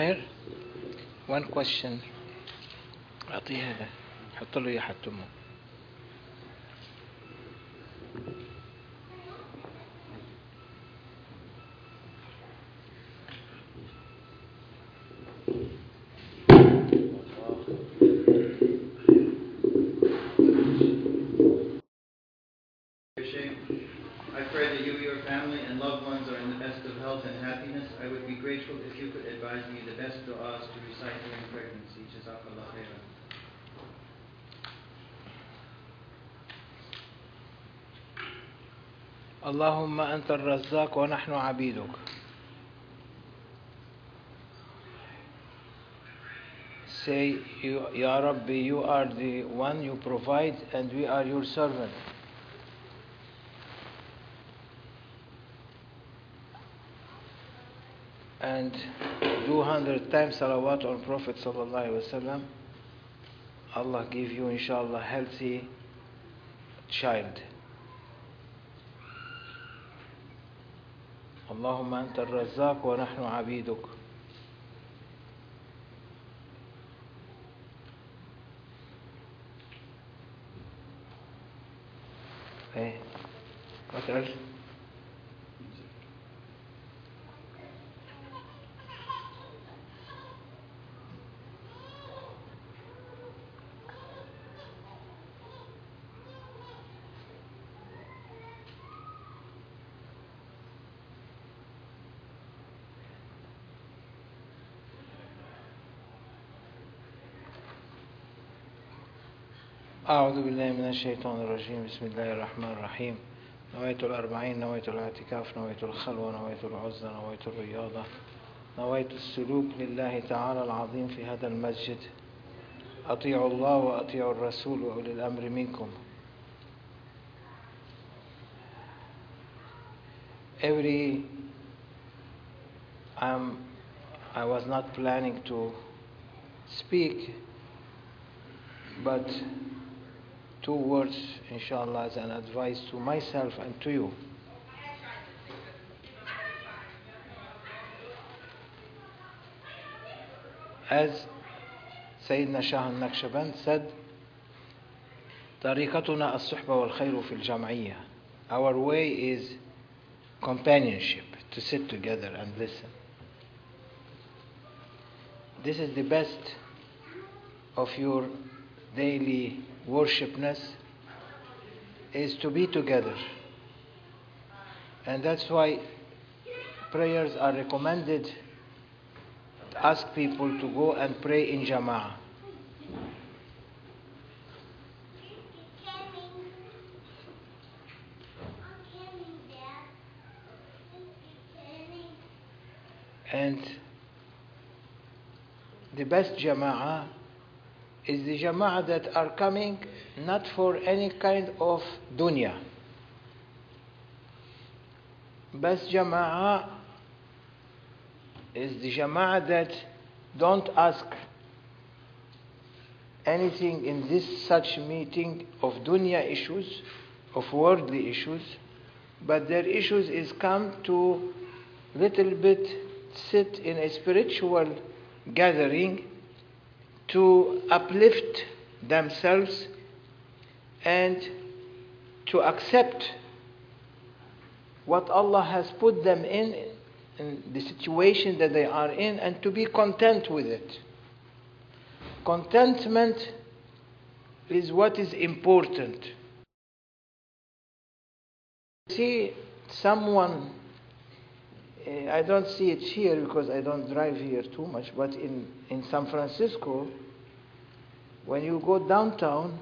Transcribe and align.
ماهر 0.00 0.20
وان 1.28 1.44
كويشن 1.44 1.98
اعطيه 3.30 3.70
هذا 3.70 3.86
حط 4.36 4.58
له 4.58 4.68
اياه 4.68 4.80
حتى 4.80 5.10
اللهم 39.60 40.00
أنت 40.00 40.30
الرزاق 40.30 40.98
ونحن 40.98 41.32
عبيدك 41.32 41.90
Say, 47.04 47.38
you, 47.62 47.86
Ya 47.94 48.18
Rabbi, 48.18 48.52
you 48.52 48.82
are 48.82 49.06
the 49.06 49.44
one 49.44 49.82
you 49.82 49.98
provide 50.02 50.56
and 50.74 50.92
we 50.92 51.06
are 51.06 51.24
your 51.24 51.44
servant. 51.44 51.92
And 58.40 58.72
do 59.46 59.62
hundred 59.62 60.10
times 60.10 60.36
salawat 60.36 60.84
on 60.84 61.02
Prophet 61.04 61.36
sallallahu 61.36 61.72
alaihi 61.72 62.12
wasallam. 62.12 62.42
Allah 63.74 64.06
give 64.10 64.30
you 64.30 64.48
inshallah 64.48 65.00
healthy 65.02 65.68
child. 66.90 67.40
اللهم 71.50 71.94
أنت 71.94 72.18
الرزاق 72.18 72.86
ونحن 72.86 73.22
عبيدك. 73.22 73.82
إيه؟ 82.76 82.94
ما 83.94 84.00
أعوذ 110.10 110.42
بالله 110.42 110.72
من 110.72 110.88
الشيطان 110.88 111.40
الرجيم. 111.40 111.86
بسم 111.86 112.06
الله 112.06 112.32
الرحمن 112.32 112.72
الرحيم. 112.72 113.14
نويت 113.74 114.04
الأربعين 114.04 114.60
نويت 114.60 114.88
الاعتكاف 114.88 115.58
نويت 115.58 115.84
الخلوة 115.84 116.32
نويت 116.40 116.64
العزة 116.64 117.12
نويت 117.12 117.46
الرياضة 117.46 118.04
نويت 118.78 119.10
السلوك 119.12 119.64
لله 119.78 120.20
تعالى 120.20 120.64
العظيم 120.64 121.08
في 121.08 121.24
هذا 121.24 121.46
المسجد. 121.46 121.98
أطيعوا 123.06 123.50
الله 123.50 123.76
وأطيعوا 123.76 124.32
الرسول 124.32 124.82
وأولي 124.82 125.12
الأمر 125.12 125.48
منكم. 125.48 125.88
Every 130.62 131.24
I'm, 133.16 133.58
I 134.34 134.44
was 134.44 134.66
not 134.66 134.92
planning 134.94 135.40
to 135.46 135.70
speak 136.78 137.30
but 139.04 139.26
two 140.61 140.73
words, 140.73 141.15
inshallah, 141.49 142.05
as 142.07 142.17
an 142.17 142.31
advice 142.31 142.79
to 142.89 142.99
myself 142.99 143.53
and 143.59 143.79
to 143.81 143.91
you. 143.91 144.11
As 150.89 151.25
Sayyidina 152.27 152.61
Shah 152.61 152.87
al-Naqshband 152.87 153.63
said, 153.63 153.91
طريقتنا 155.63 156.35
الصحبة 156.35 156.75
والخير 156.75 157.21
في 157.21 157.31
الجمعية. 157.31 157.95
Our 158.51 158.77
way 158.77 159.09
is 159.09 159.55
companionship, 160.41 161.25
to 161.51 161.61
sit 161.61 161.89
together 161.89 162.27
and 162.27 162.55
listen. 162.57 162.89
This 165.63 165.79
is 165.79 165.95
the 165.95 166.03
best 166.03 166.37
of 167.75 167.89
your 167.97 168.27
daily 168.95 169.65
worshipness 169.88 170.60
is 172.12 172.36
to 172.38 172.50
be 172.50 172.66
together. 172.66 173.14
And 175.06 175.22
that's 175.22 175.48
why 175.48 175.80
prayers 176.90 177.36
are 177.38 177.52
recommended 177.52 178.30
ask 179.82 180.14
people 180.14 180.48
to 180.60 180.68
go 180.74 180.92
and 180.92 181.20
pray 181.22 181.50
in 181.50 181.64
Jama'ah. 181.64 182.14
And 193.32 193.62
the 195.96 196.04
best 196.04 196.34
Jama'ah 196.34 197.06
is 198.10 198.24
the 198.24 198.36
jama'ah 198.42 198.86
that 198.88 199.16
are 199.16 199.30
coming 199.36 199.78
not 200.18 200.44
for 200.56 200.76
any 200.76 201.10
kind 201.10 201.50
of 201.60 201.80
dunya. 202.16 202.54
Best 205.54 205.88
jama'ah 205.90 206.68
is 208.54 208.82
the 208.82 208.92
jama'ah 208.96 209.46
that 209.46 209.72
don't 210.36 210.68
ask 210.76 211.04
anything 213.26 213.84
in 213.84 214.08
this 214.08 214.26
such 214.48 214.78
meeting 214.78 215.46
of 215.62 215.74
dunya 215.84 216.20
issues, 216.36 216.82
of 217.36 217.44
worldly 217.52 218.10
issues, 218.10 218.42
but 219.24 219.46
their 219.48 219.66
issues 219.66 220.08
is 220.08 220.32
come 220.32 220.72
to 220.82 221.32
little 221.94 222.30
bit 222.30 222.64
sit 223.30 223.60
in 223.60 223.76
a 223.76 223.88
spiritual 223.90 224.76
gathering 225.32 226.09
to 227.12 227.62
uplift 227.70 228.44
themselves 228.82 229.66
and 230.84 231.28
to 232.26 232.40
accept 232.40 233.12
what 234.86 235.10
Allah 235.10 235.42
has 235.42 235.70
put 235.78 236.02
them 236.04 236.24
in, 236.24 236.54
in 237.18 237.42
the 237.52 237.60
situation 237.60 238.38
that 238.38 238.52
they 238.52 238.64
are 238.64 238.90
in, 238.90 239.18
and 239.18 239.42
to 239.42 239.50
be 239.50 239.66
content 239.66 240.30
with 240.30 240.46
it. 240.46 240.78
Contentment 242.24 243.32
is 244.48 244.72
what 244.72 244.98
is 244.98 245.12
important. 245.12 246.04
See 248.88 249.32
someone, 249.68 250.50
uh, 251.86 252.10
I 252.10 252.22
don't 252.22 252.48
see 252.48 252.70
it 252.70 252.80
here 252.80 253.16
because 253.20 253.48
I 253.48 253.60
don't 253.60 253.92
drive 253.92 254.16
here 254.16 254.42
too 254.42 254.66
much, 254.66 254.92
but 254.96 255.14
in, 255.14 255.46
in 255.68 255.84
San 255.84 256.06
Francisco, 256.06 256.88
when 258.26 258.44
you 258.44 258.62
go 258.64 258.78
downtown, 258.78 259.58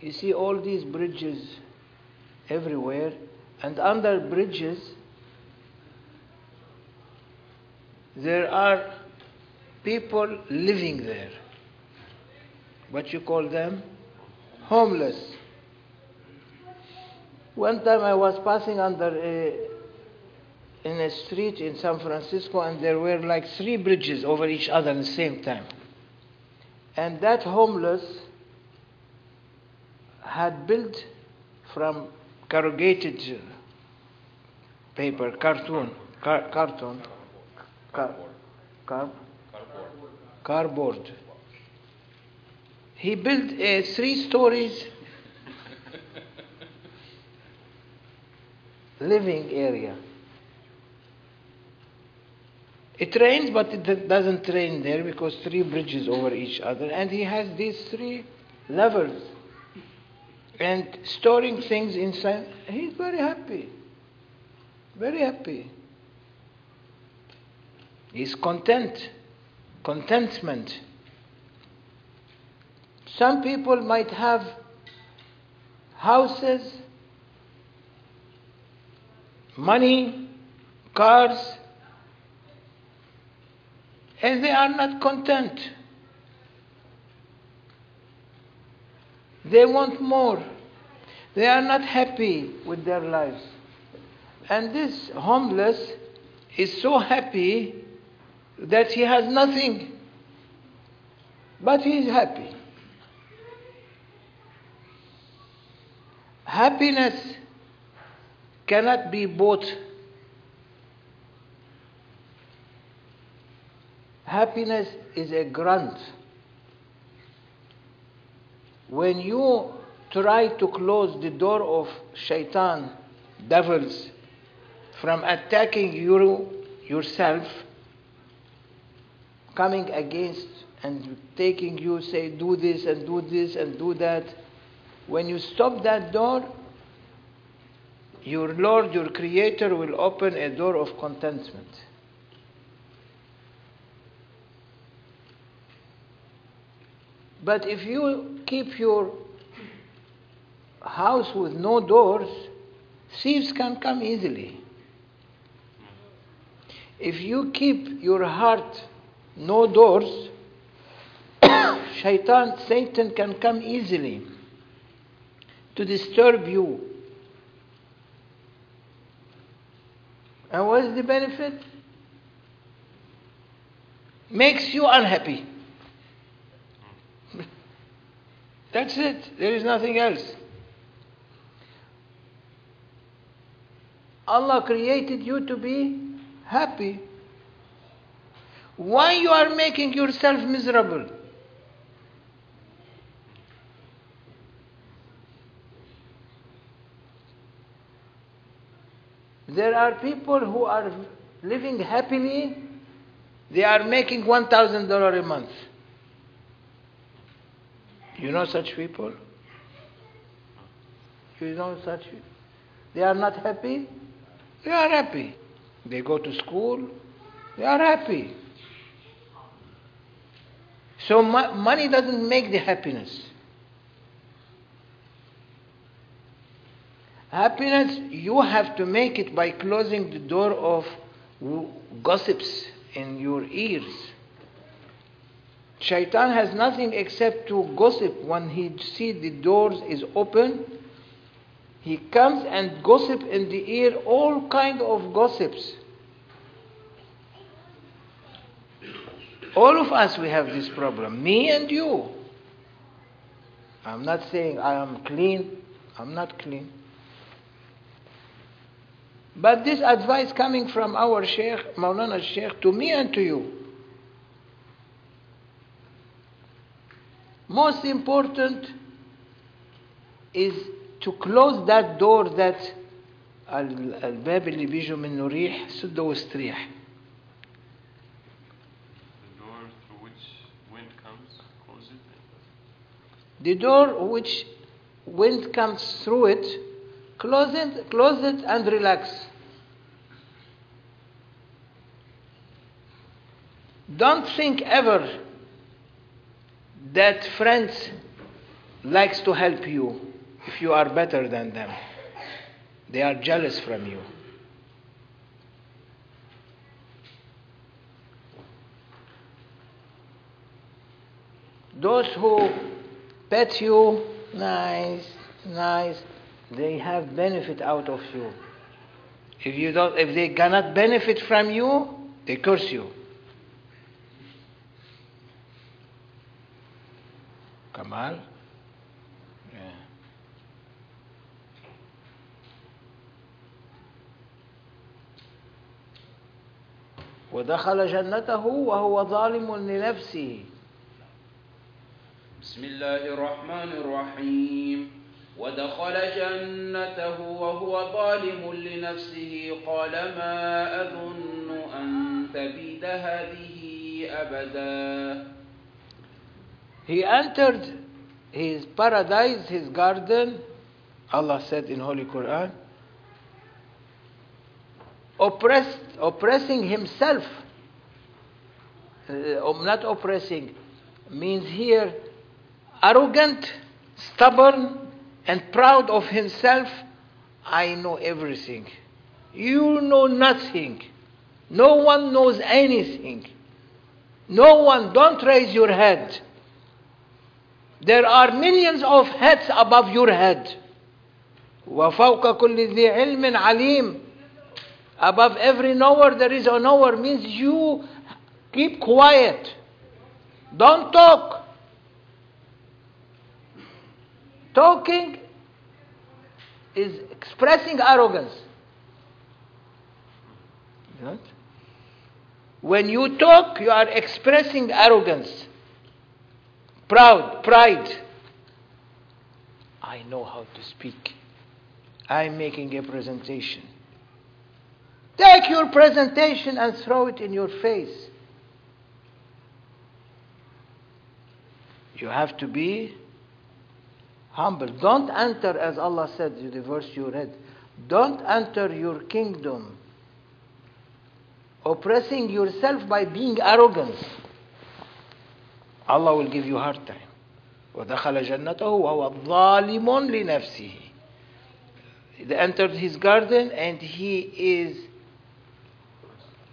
you 0.00 0.12
see 0.12 0.32
all 0.32 0.60
these 0.60 0.84
bridges 0.84 1.56
everywhere, 2.48 3.12
and 3.62 3.78
under 3.78 4.20
bridges, 4.20 4.78
there 8.14 8.50
are 8.50 8.92
people 9.84 10.38
living 10.50 11.04
there. 11.04 11.30
What 12.90 13.12
you 13.12 13.20
call 13.20 13.48
them? 13.48 13.82
Homeless. 14.64 15.32
One 17.54 17.82
time 17.84 18.00
I 18.02 18.14
was 18.14 18.38
passing 18.44 18.80
under 18.80 19.08
a, 19.08 20.88
in 20.88 21.00
a 21.00 21.10
street 21.10 21.58
in 21.58 21.76
San 21.78 21.98
Francisco, 22.00 22.60
and 22.60 22.82
there 22.82 22.98
were 22.98 23.18
like 23.18 23.48
three 23.56 23.76
bridges 23.76 24.24
over 24.24 24.46
each 24.46 24.68
other 24.68 24.90
at 24.90 24.98
the 24.98 25.04
same 25.04 25.42
time. 25.42 25.64
And 26.96 27.20
that 27.20 27.42
homeless 27.42 28.02
had 30.22 30.66
built 30.66 31.04
from 31.74 32.08
corrugated 32.48 33.40
paper, 34.94 35.32
cartoon, 35.32 35.90
car, 36.22 36.48
carton, 36.50 37.02
car, 37.92 38.14
Car- 38.86 39.10
cardboard. 40.44 41.10
He 42.94 43.14
built 43.14 43.52
a 43.52 43.82
three 43.82 44.28
stories 44.28 44.84
living 49.00 49.50
area. 49.50 49.96
It 52.98 53.14
rains, 53.20 53.50
but 53.50 53.68
it 53.68 54.08
doesn't 54.08 54.48
rain 54.48 54.82
there 54.82 55.04
because 55.04 55.36
three 55.44 55.62
bridges 55.62 56.08
over 56.08 56.32
each 56.32 56.60
other, 56.60 56.86
and 56.86 57.10
he 57.10 57.24
has 57.24 57.54
these 57.56 57.78
three 57.90 58.24
levels 58.68 59.22
and 60.58 60.98
storing 61.04 61.60
things 61.62 61.94
inside. 61.94 62.48
He's 62.66 62.94
very 62.94 63.18
happy. 63.18 63.68
Very 64.96 65.20
happy. 65.20 65.70
He's 68.12 68.34
content. 68.34 69.10
Contentment. 69.84 70.80
Some 73.18 73.42
people 73.42 73.76
might 73.82 74.10
have 74.10 74.42
houses, 75.94 76.72
money, 79.56 80.28
cars, 80.94 81.55
and 84.22 84.42
they 84.42 84.50
are 84.50 84.68
not 84.68 85.00
content. 85.00 85.60
They 89.44 89.64
want 89.64 90.00
more. 90.00 90.42
They 91.34 91.46
are 91.46 91.62
not 91.62 91.82
happy 91.82 92.50
with 92.64 92.84
their 92.84 93.00
lives. 93.00 93.42
And 94.48 94.74
this 94.74 95.10
homeless 95.10 95.92
is 96.56 96.80
so 96.80 96.98
happy 96.98 97.84
that 98.58 98.90
he 98.92 99.02
has 99.02 99.30
nothing, 99.30 99.98
but 101.60 101.82
he 101.82 101.98
is 101.98 102.10
happy. 102.10 102.54
Happiness 106.44 107.34
cannot 108.66 109.10
be 109.10 109.26
bought. 109.26 109.66
Happiness 114.26 114.88
is 115.14 115.30
a 115.30 115.44
grant. 115.44 115.96
When 118.88 119.20
you 119.20 119.72
try 120.10 120.48
to 120.48 120.68
close 120.68 121.20
the 121.22 121.30
door 121.30 121.62
of 121.62 121.88
shaitan, 122.14 122.90
devils, 123.48 124.10
from 125.00 125.22
attacking 125.22 125.92
you 125.92 126.48
yourself, 126.88 127.46
coming 129.54 129.90
against 129.90 130.48
and 130.82 131.16
taking 131.36 131.78
you, 131.78 132.02
say, 132.02 132.30
do 132.30 132.56
this 132.56 132.84
and 132.84 133.06
do 133.06 133.20
this 133.20 133.54
and 133.54 133.78
do 133.78 133.94
that, 133.94 134.24
when 135.06 135.28
you 135.28 135.38
stop 135.38 135.84
that 135.84 136.12
door, 136.12 136.44
your 138.24 138.54
Lord, 138.54 138.92
your 138.92 139.08
Creator, 139.08 139.76
will 139.76 140.00
open 140.00 140.34
a 140.34 140.50
door 140.50 140.76
of 140.76 140.98
contentment. 140.98 141.68
But 147.44 147.66
if 147.66 147.84
you 147.84 148.40
keep 148.46 148.78
your 148.78 149.12
house 150.82 151.34
with 151.34 151.52
no 151.52 151.80
doors, 151.80 152.28
thieves 153.22 153.52
can 153.52 153.76
come 153.76 154.02
easily. 154.02 154.60
If 156.98 157.20
you 157.20 157.50
keep 157.52 158.02
your 158.02 158.24
heart 158.24 158.82
no 159.36 159.66
doors, 159.66 160.30
shaitan, 162.00 162.58
Satan 162.66 163.10
can 163.10 163.34
come 163.34 163.60
easily 163.60 164.26
to 165.74 165.84
disturb 165.84 166.48
you. 166.48 166.80
And 170.50 170.66
what 170.66 170.84
is 170.84 170.94
the 170.94 171.02
benefit? 171.02 171.62
Makes 174.30 174.72
you 174.72 174.86
unhappy. 174.86 175.44
That's 178.76 178.98
it. 178.98 179.38
There 179.38 179.54
is 179.54 179.64
nothing 179.64 179.98
else. 179.98 180.22
Allah 184.28 184.62
created 184.66 185.22
you 185.22 185.46
to 185.46 185.56
be 185.56 185.98
happy. 186.44 187.00
Why 188.76 189.12
you 189.12 189.30
are 189.30 189.54
making 189.54 189.94
yourself 189.94 190.42
miserable? 190.42 191.06
There 199.48 199.74
are 199.74 199.92
people 199.92 200.40
who 200.40 200.64
are 200.66 200.92
living 201.42 201.78
happily, 201.78 202.58
they 203.50 203.64
are 203.64 203.84
making 203.84 204.24
$1,000 204.24 205.18
a 205.18 205.22
month. 205.22 205.48
You 208.18 208.32
know 208.32 208.46
such 208.46 208.74
people? 208.74 209.12
You 211.40 211.54
know 211.54 211.78
such 211.84 212.04
people? 212.04 212.20
They 212.94 213.02
are 213.02 213.14
not 213.14 213.36
happy? 213.36 213.88
They 214.64 214.70
are 214.70 214.88
happy. 214.88 215.36
They 215.84 216.00
go 216.00 216.18
to 216.18 216.34
school, 216.38 216.88
they 217.56 217.64
are 217.64 217.78
happy. 217.78 218.34
So 221.06 221.22
mo- 221.22 221.54
money 221.54 221.88
doesn't 221.88 222.28
make 222.28 222.50
the 222.50 222.58
happiness. 222.58 223.22
Happiness, 227.30 227.98
you 228.10 228.40
have 228.40 228.76
to 228.76 228.86
make 228.86 229.18
it 229.18 229.34
by 229.34 229.50
closing 229.50 230.10
the 230.10 230.18
door 230.18 230.52
of 230.52 230.86
gossips 232.02 232.64
in 232.94 233.18
your 233.20 233.44
ears. 233.44 233.84
Shaitan 235.78 236.32
has 236.32 236.54
nothing 236.54 236.92
except 236.92 237.48
to 237.48 237.70
gossip 237.76 238.22
when 238.22 238.48
he 238.48 238.76
sees 238.78 239.20
the 239.20 239.30
doors 239.30 239.80
is 239.88 240.04
open. 240.14 240.64
He 241.80 241.98
comes 241.98 242.44
and 242.48 242.82
gossip 242.82 243.22
in 243.22 243.48
the 243.48 243.70
ear 243.70 243.94
all 244.06 244.48
kind 244.48 244.80
of 244.80 245.12
gossips. 245.12 245.72
All 249.54 249.80
of 249.80 249.92
us 249.92 250.18
we 250.18 250.28
have 250.28 250.46
this 250.46 250.68
problem, 250.70 251.22
me 251.22 251.50
and 251.50 251.70
you. 251.70 252.08
I'm 253.84 254.04
not 254.04 254.20
saying 254.30 254.58
I 254.58 254.74
am 254.74 255.02
clean. 255.04 255.58
I'm 255.98 256.12
not 256.12 256.38
clean. 256.38 256.72
But 259.36 259.64
this 259.64 259.80
advice 259.80 260.32
coming 260.32 260.68
from 260.68 260.96
our 260.96 261.24
Sheikh, 261.24 261.76
Maulana 261.76 262.22
Sheikh, 262.22 262.60
to 262.62 262.72
me 262.72 262.92
and 262.92 263.12
to 263.12 263.20
you. 263.20 263.65
Most 267.47 267.83
important 267.85 268.71
is 270.33 270.53
to 271.01 271.11
close 271.13 271.67
that 271.67 271.99
door 271.99 272.29
that 272.29 272.73
الباب 274.03 274.47
اللي 274.47 274.65
بيجوا 274.65 274.97
منه 274.97 275.27
ريح 275.27 275.69
سده 275.69 276.03
واستريح 276.03 276.67
The 279.23 279.43
door 279.43 279.65
through 279.87 280.03
which 280.03 280.23
wind 280.71 280.91
comes, 281.03 281.29
close 281.65 281.89
it. 281.91 283.43
The 283.43 283.55
door 283.55 284.07
which 284.07 284.45
wind 285.05 285.53
comes 285.53 286.03
through 286.03 286.25
it, 286.27 286.45
close 287.17 287.53
it, 287.53 287.89
close 287.89 288.23
it 288.23 288.45
and 288.45 288.65
relax. 288.67 289.09
Don't 293.97 294.27
think 294.37 294.61
ever 294.61 295.19
that 296.92 297.24
friends 297.36 297.90
likes 298.84 299.20
to 299.20 299.32
help 299.32 299.66
you 299.66 300.00
if 300.46 300.60
you 300.60 300.72
are 300.72 300.88
better 300.88 301.28
than 301.28 301.52
them. 301.52 301.70
They 302.88 303.02
are 303.02 303.14
jealous 303.14 303.58
from 303.60 303.86
you. 303.86 304.00
Those 311.78 312.06
who 312.14 312.50
pet 313.28 313.60
you, 313.60 314.06
nice, 314.32 315.06
nice, 315.44 316.00
they 316.50 316.78
have 316.78 317.14
benefit 317.14 317.60
out 317.60 317.88
of 317.88 318.00
you. 318.14 318.32
If 319.44 319.54
you 319.56 319.72
don't, 319.72 319.98
if 319.98 320.14
they 320.14 320.30
cannot 320.30 320.74
benefit 320.74 321.20
from 321.22 321.50
you, 321.50 321.88
they 322.26 322.36
curse 322.36 322.70
you. 322.72 322.90
Yeah. 327.76 327.82
ودخل 337.32 337.86
جنته 337.86 338.46
وهو 338.46 339.04
ظالم 339.04 339.56
لنفسه. 339.56 340.44
بسم 342.42 342.64
الله 342.64 342.96
الرحمن 342.96 343.72
الرحيم. 343.72 344.90
ودخل 345.38 345.94
جنته 346.16 347.20
وهو 347.20 347.92
ظالم 347.92 348.52
لنفسه. 348.52 349.60
قال 349.66 349.92
ما 349.92 350.82
أظن 350.82 351.50
أن 351.76 352.26
تبيد 352.34 352.84
هذه 352.84 353.56
أبدا. 354.10 355.35
He 356.86 357.04
entered 357.04 357.78
his 358.30 358.64
paradise, 358.64 359.48
his 359.48 359.68
garden. 359.68 360.40
Allah 361.12 361.42
said 361.48 361.64
in 361.66 361.80
Holy 361.80 362.04
Quran, 362.04 362.50
oppressed, 365.18 365.78
oppressing 366.00 366.68
himself. 366.68 367.24
Uh, 369.08 369.12
not 369.62 369.84
oppressing 369.84 370.54
means 371.10 371.48
here 371.48 371.94
arrogant, 372.82 373.52
stubborn, 373.96 374.78
and 375.26 375.42
proud 375.52 375.90
of 375.90 376.04
himself. 376.06 376.68
I 377.44 377.74
know 377.74 377.96
everything. 377.96 378.66
You 379.32 379.80
know 379.80 380.06
nothing. 380.06 380.82
No 381.48 381.76
one 381.76 382.12
knows 382.12 382.40
anything. 382.42 383.26
No 384.28 384.62
one, 384.62 384.92
don't 384.92 385.22
raise 385.22 385.54
your 385.54 385.68
head. 385.72 386.20
There 387.81 388.05
are 388.05 388.31
millions 388.31 388.83
of 388.83 389.07
heads 389.07 389.49
above 389.49 389.89
your 389.89 390.11
head. 390.11 390.55
وفوق 391.67 392.37
كل 392.37 392.75
ذي 392.75 392.89
علم 392.89 393.37
عليم. 393.37 393.99
Above 394.99 395.37
every 395.37 395.73
knower 395.73 396.15
there 396.15 396.31
is 396.31 396.47
a 396.47 396.59
knower 396.59 396.95
means 396.95 397.25
you 397.25 397.83
keep 398.51 398.79
quiet. 398.79 399.55
Don't 400.55 400.91
talk. 400.91 401.47
Talking 404.53 405.17
is 406.75 406.99
expressing 407.11 407.79
arrogance. 407.79 408.33
Right? 411.01 411.19
When 412.61 412.89
you 412.89 413.17
talk, 413.17 413.59
you 413.59 413.71
are 413.71 413.87
expressing 413.87 414.71
arrogance, 414.71 415.47
proud, 416.88 417.42
pride. 417.42 417.92
I 419.82 420.02
know 420.04 420.24
how 420.24 420.46
to 420.54 420.64
speak. 420.70 421.14
I'm 422.08 422.38
making 422.38 422.76
a 422.76 422.82
presentation. 422.82 423.62
Take 425.16 425.48
your 425.48 425.70
presentation 425.70 426.58
and 426.58 426.76
throw 426.76 427.06
it 427.06 427.20
in 427.20 427.32
your 427.32 427.48
face. 427.48 428.08
You 431.96 432.08
have 432.08 432.36
to 432.38 432.46
be 432.46 432.94
humble. 434.32 434.66
Don't 434.66 435.08
enter, 435.10 435.58
as 435.58 435.78
Allah 435.78 436.10
said 436.16 436.32
in 436.32 436.50
the 436.50 436.60
verse 436.60 436.86
you 436.92 437.10
read, 437.10 437.34
don't 437.88 438.20
enter 438.26 438.74
your 438.74 439.00
kingdom 439.04 439.78
oppressing 441.64 442.30
yourself 442.30 442.88
by 442.88 443.04
being 443.04 443.38
arrogant. 443.40 443.96
Allah 445.87 446.15
will 446.15 446.29
give 446.29 446.45
you 446.45 446.57
hard 446.57 446.85
time. 446.85 447.07
ودخل 447.75 448.23
جنته 448.23 448.67
وهو 448.67 449.13
ظالم 449.25 449.99
لنفسه. 449.99 450.71
He 452.17 452.35
entered 452.35 452.71
his 452.71 452.97
garden 452.97 453.51
and 453.51 453.81
he 453.81 454.19
is 454.19 454.77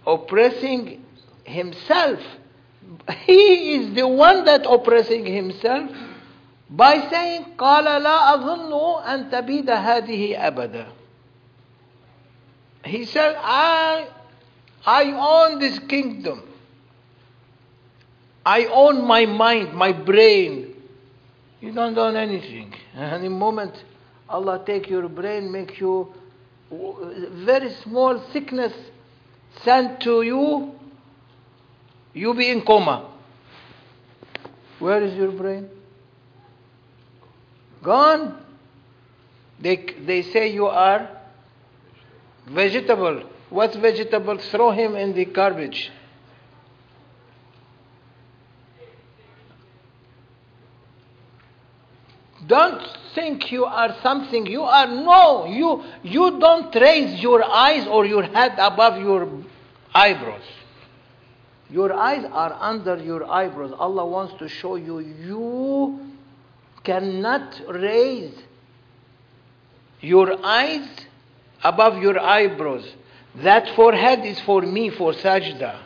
oppressing 0.05 1.03
himself. 1.43 2.19
He 3.25 3.75
is 3.75 3.93
the 3.93 4.07
one 4.07 4.45
that 4.45 4.65
oppressing 4.65 5.25
himself 5.25 5.91
by 6.69 7.07
saying 7.09 7.45
قال 7.57 7.85
لا 7.85 8.33
أظن 8.33 9.03
أن 9.05 9.29
تبيد 9.29 9.69
هذه 9.69 10.47
أبدا. 10.47 10.87
He 12.85 13.05
said, 13.05 13.35
I, 13.37 14.07
I 14.85 15.03
own 15.11 15.59
this 15.59 15.79
kingdom. 15.79 16.43
I 18.44 18.66
own 18.66 19.06
my 19.06 19.26
mind, 19.26 19.74
my 19.74 19.92
brain. 19.92 20.74
You 21.60 21.72
don't 21.72 21.96
own 21.96 22.16
anything. 22.16 22.74
And 22.94 23.24
the 23.24 23.30
moment 23.30 23.82
Allah 24.28 24.62
take 24.64 24.88
your 24.88 25.08
brain, 25.08 25.50
make 25.50 25.80
you 25.80 26.12
uh, 26.70 26.76
very 27.44 27.70
small 27.82 28.22
sickness 28.32 28.72
sent 29.62 30.00
to 30.00 30.22
you, 30.22 30.72
you 32.12 32.34
be 32.34 32.50
in 32.50 32.62
coma. 32.62 33.10
Where 34.78 35.02
is 35.02 35.14
your 35.14 35.32
brain? 35.32 35.68
Gone. 37.82 38.40
They, 39.60 39.76
they 40.06 40.22
say 40.22 40.52
you 40.52 40.66
are 40.66 41.08
vegetable. 42.46 43.22
What's 43.50 43.76
vegetable? 43.76 44.38
Throw 44.50 44.72
him 44.72 44.96
in 44.96 45.14
the 45.14 45.24
garbage. 45.24 45.90
Don't 52.46 52.82
think 53.14 53.52
you 53.52 53.64
are 53.64 53.96
something. 54.02 54.46
You 54.46 54.62
are 54.62 54.86
no. 54.86 55.46
You 55.46 55.84
you 56.02 56.38
don't 56.40 56.74
raise 56.74 57.22
your 57.22 57.44
eyes 57.44 57.86
or 57.86 58.04
your 58.06 58.24
head 58.24 58.54
above 58.58 59.00
your 59.00 59.28
eyebrows. 59.94 60.42
Your 61.70 61.92
eyes 61.92 62.24
are 62.30 62.52
under 62.60 62.96
your 62.96 63.30
eyebrows. 63.30 63.72
Allah 63.78 64.06
wants 64.06 64.34
to 64.38 64.48
show 64.48 64.76
you 64.76 64.98
you 64.98 66.14
cannot 66.82 67.60
raise 67.68 68.34
your 70.00 70.44
eyes 70.44 70.86
above 71.62 72.02
your 72.02 72.20
eyebrows. 72.20 72.86
That 73.36 73.74
forehead 73.74 74.24
is 74.24 74.38
for 74.40 74.60
me, 74.62 74.90
for 74.90 75.12
sajda. 75.12 75.78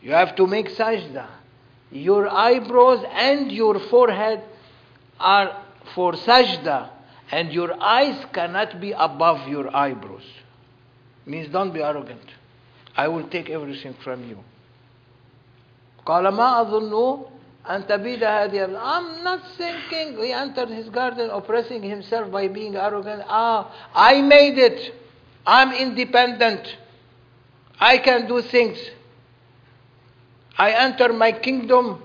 You 0.00 0.12
have 0.12 0.34
to 0.36 0.46
make 0.46 0.70
sajda. 0.70 1.28
Your 1.90 2.28
eyebrows 2.28 3.04
and 3.12 3.52
your 3.52 3.78
forehead 3.78 4.42
are 5.20 5.61
for 5.95 6.13
sajda, 6.13 6.89
and 7.31 7.51
your 7.51 7.81
eyes 7.81 8.25
cannot 8.33 8.79
be 8.79 8.91
above 8.91 9.47
your 9.47 9.75
eyebrows. 9.75 10.23
Means 11.25 11.51
don't 11.51 11.73
be 11.73 11.81
arrogant. 11.81 12.21
I 12.95 13.07
will 13.07 13.27
take 13.29 13.49
everything 13.49 13.95
from 14.03 14.23
you. 14.29 14.43
قال 16.05 16.23
ما 16.27 16.61
أظن 16.61 17.25
أن 17.69 17.87
تبيد 17.87 18.23
هذه 18.23 18.79
I'm 18.79 19.23
not 19.23 19.41
thinking 19.57 20.17
he 20.23 20.31
entered 20.31 20.69
his 20.69 20.89
garden 20.89 21.29
oppressing 21.29 21.83
himself 21.83 22.31
by 22.31 22.47
being 22.47 22.75
arrogant. 22.75 23.23
Ah, 23.27 23.89
I 23.93 24.21
made 24.21 24.57
it. 24.57 24.93
I'm 25.45 25.73
independent. 25.73 26.77
I 27.79 27.97
can 27.97 28.27
do 28.27 28.41
things. 28.41 28.77
I 30.57 30.71
enter 30.71 31.13
my 31.13 31.31
kingdom. 31.31 32.01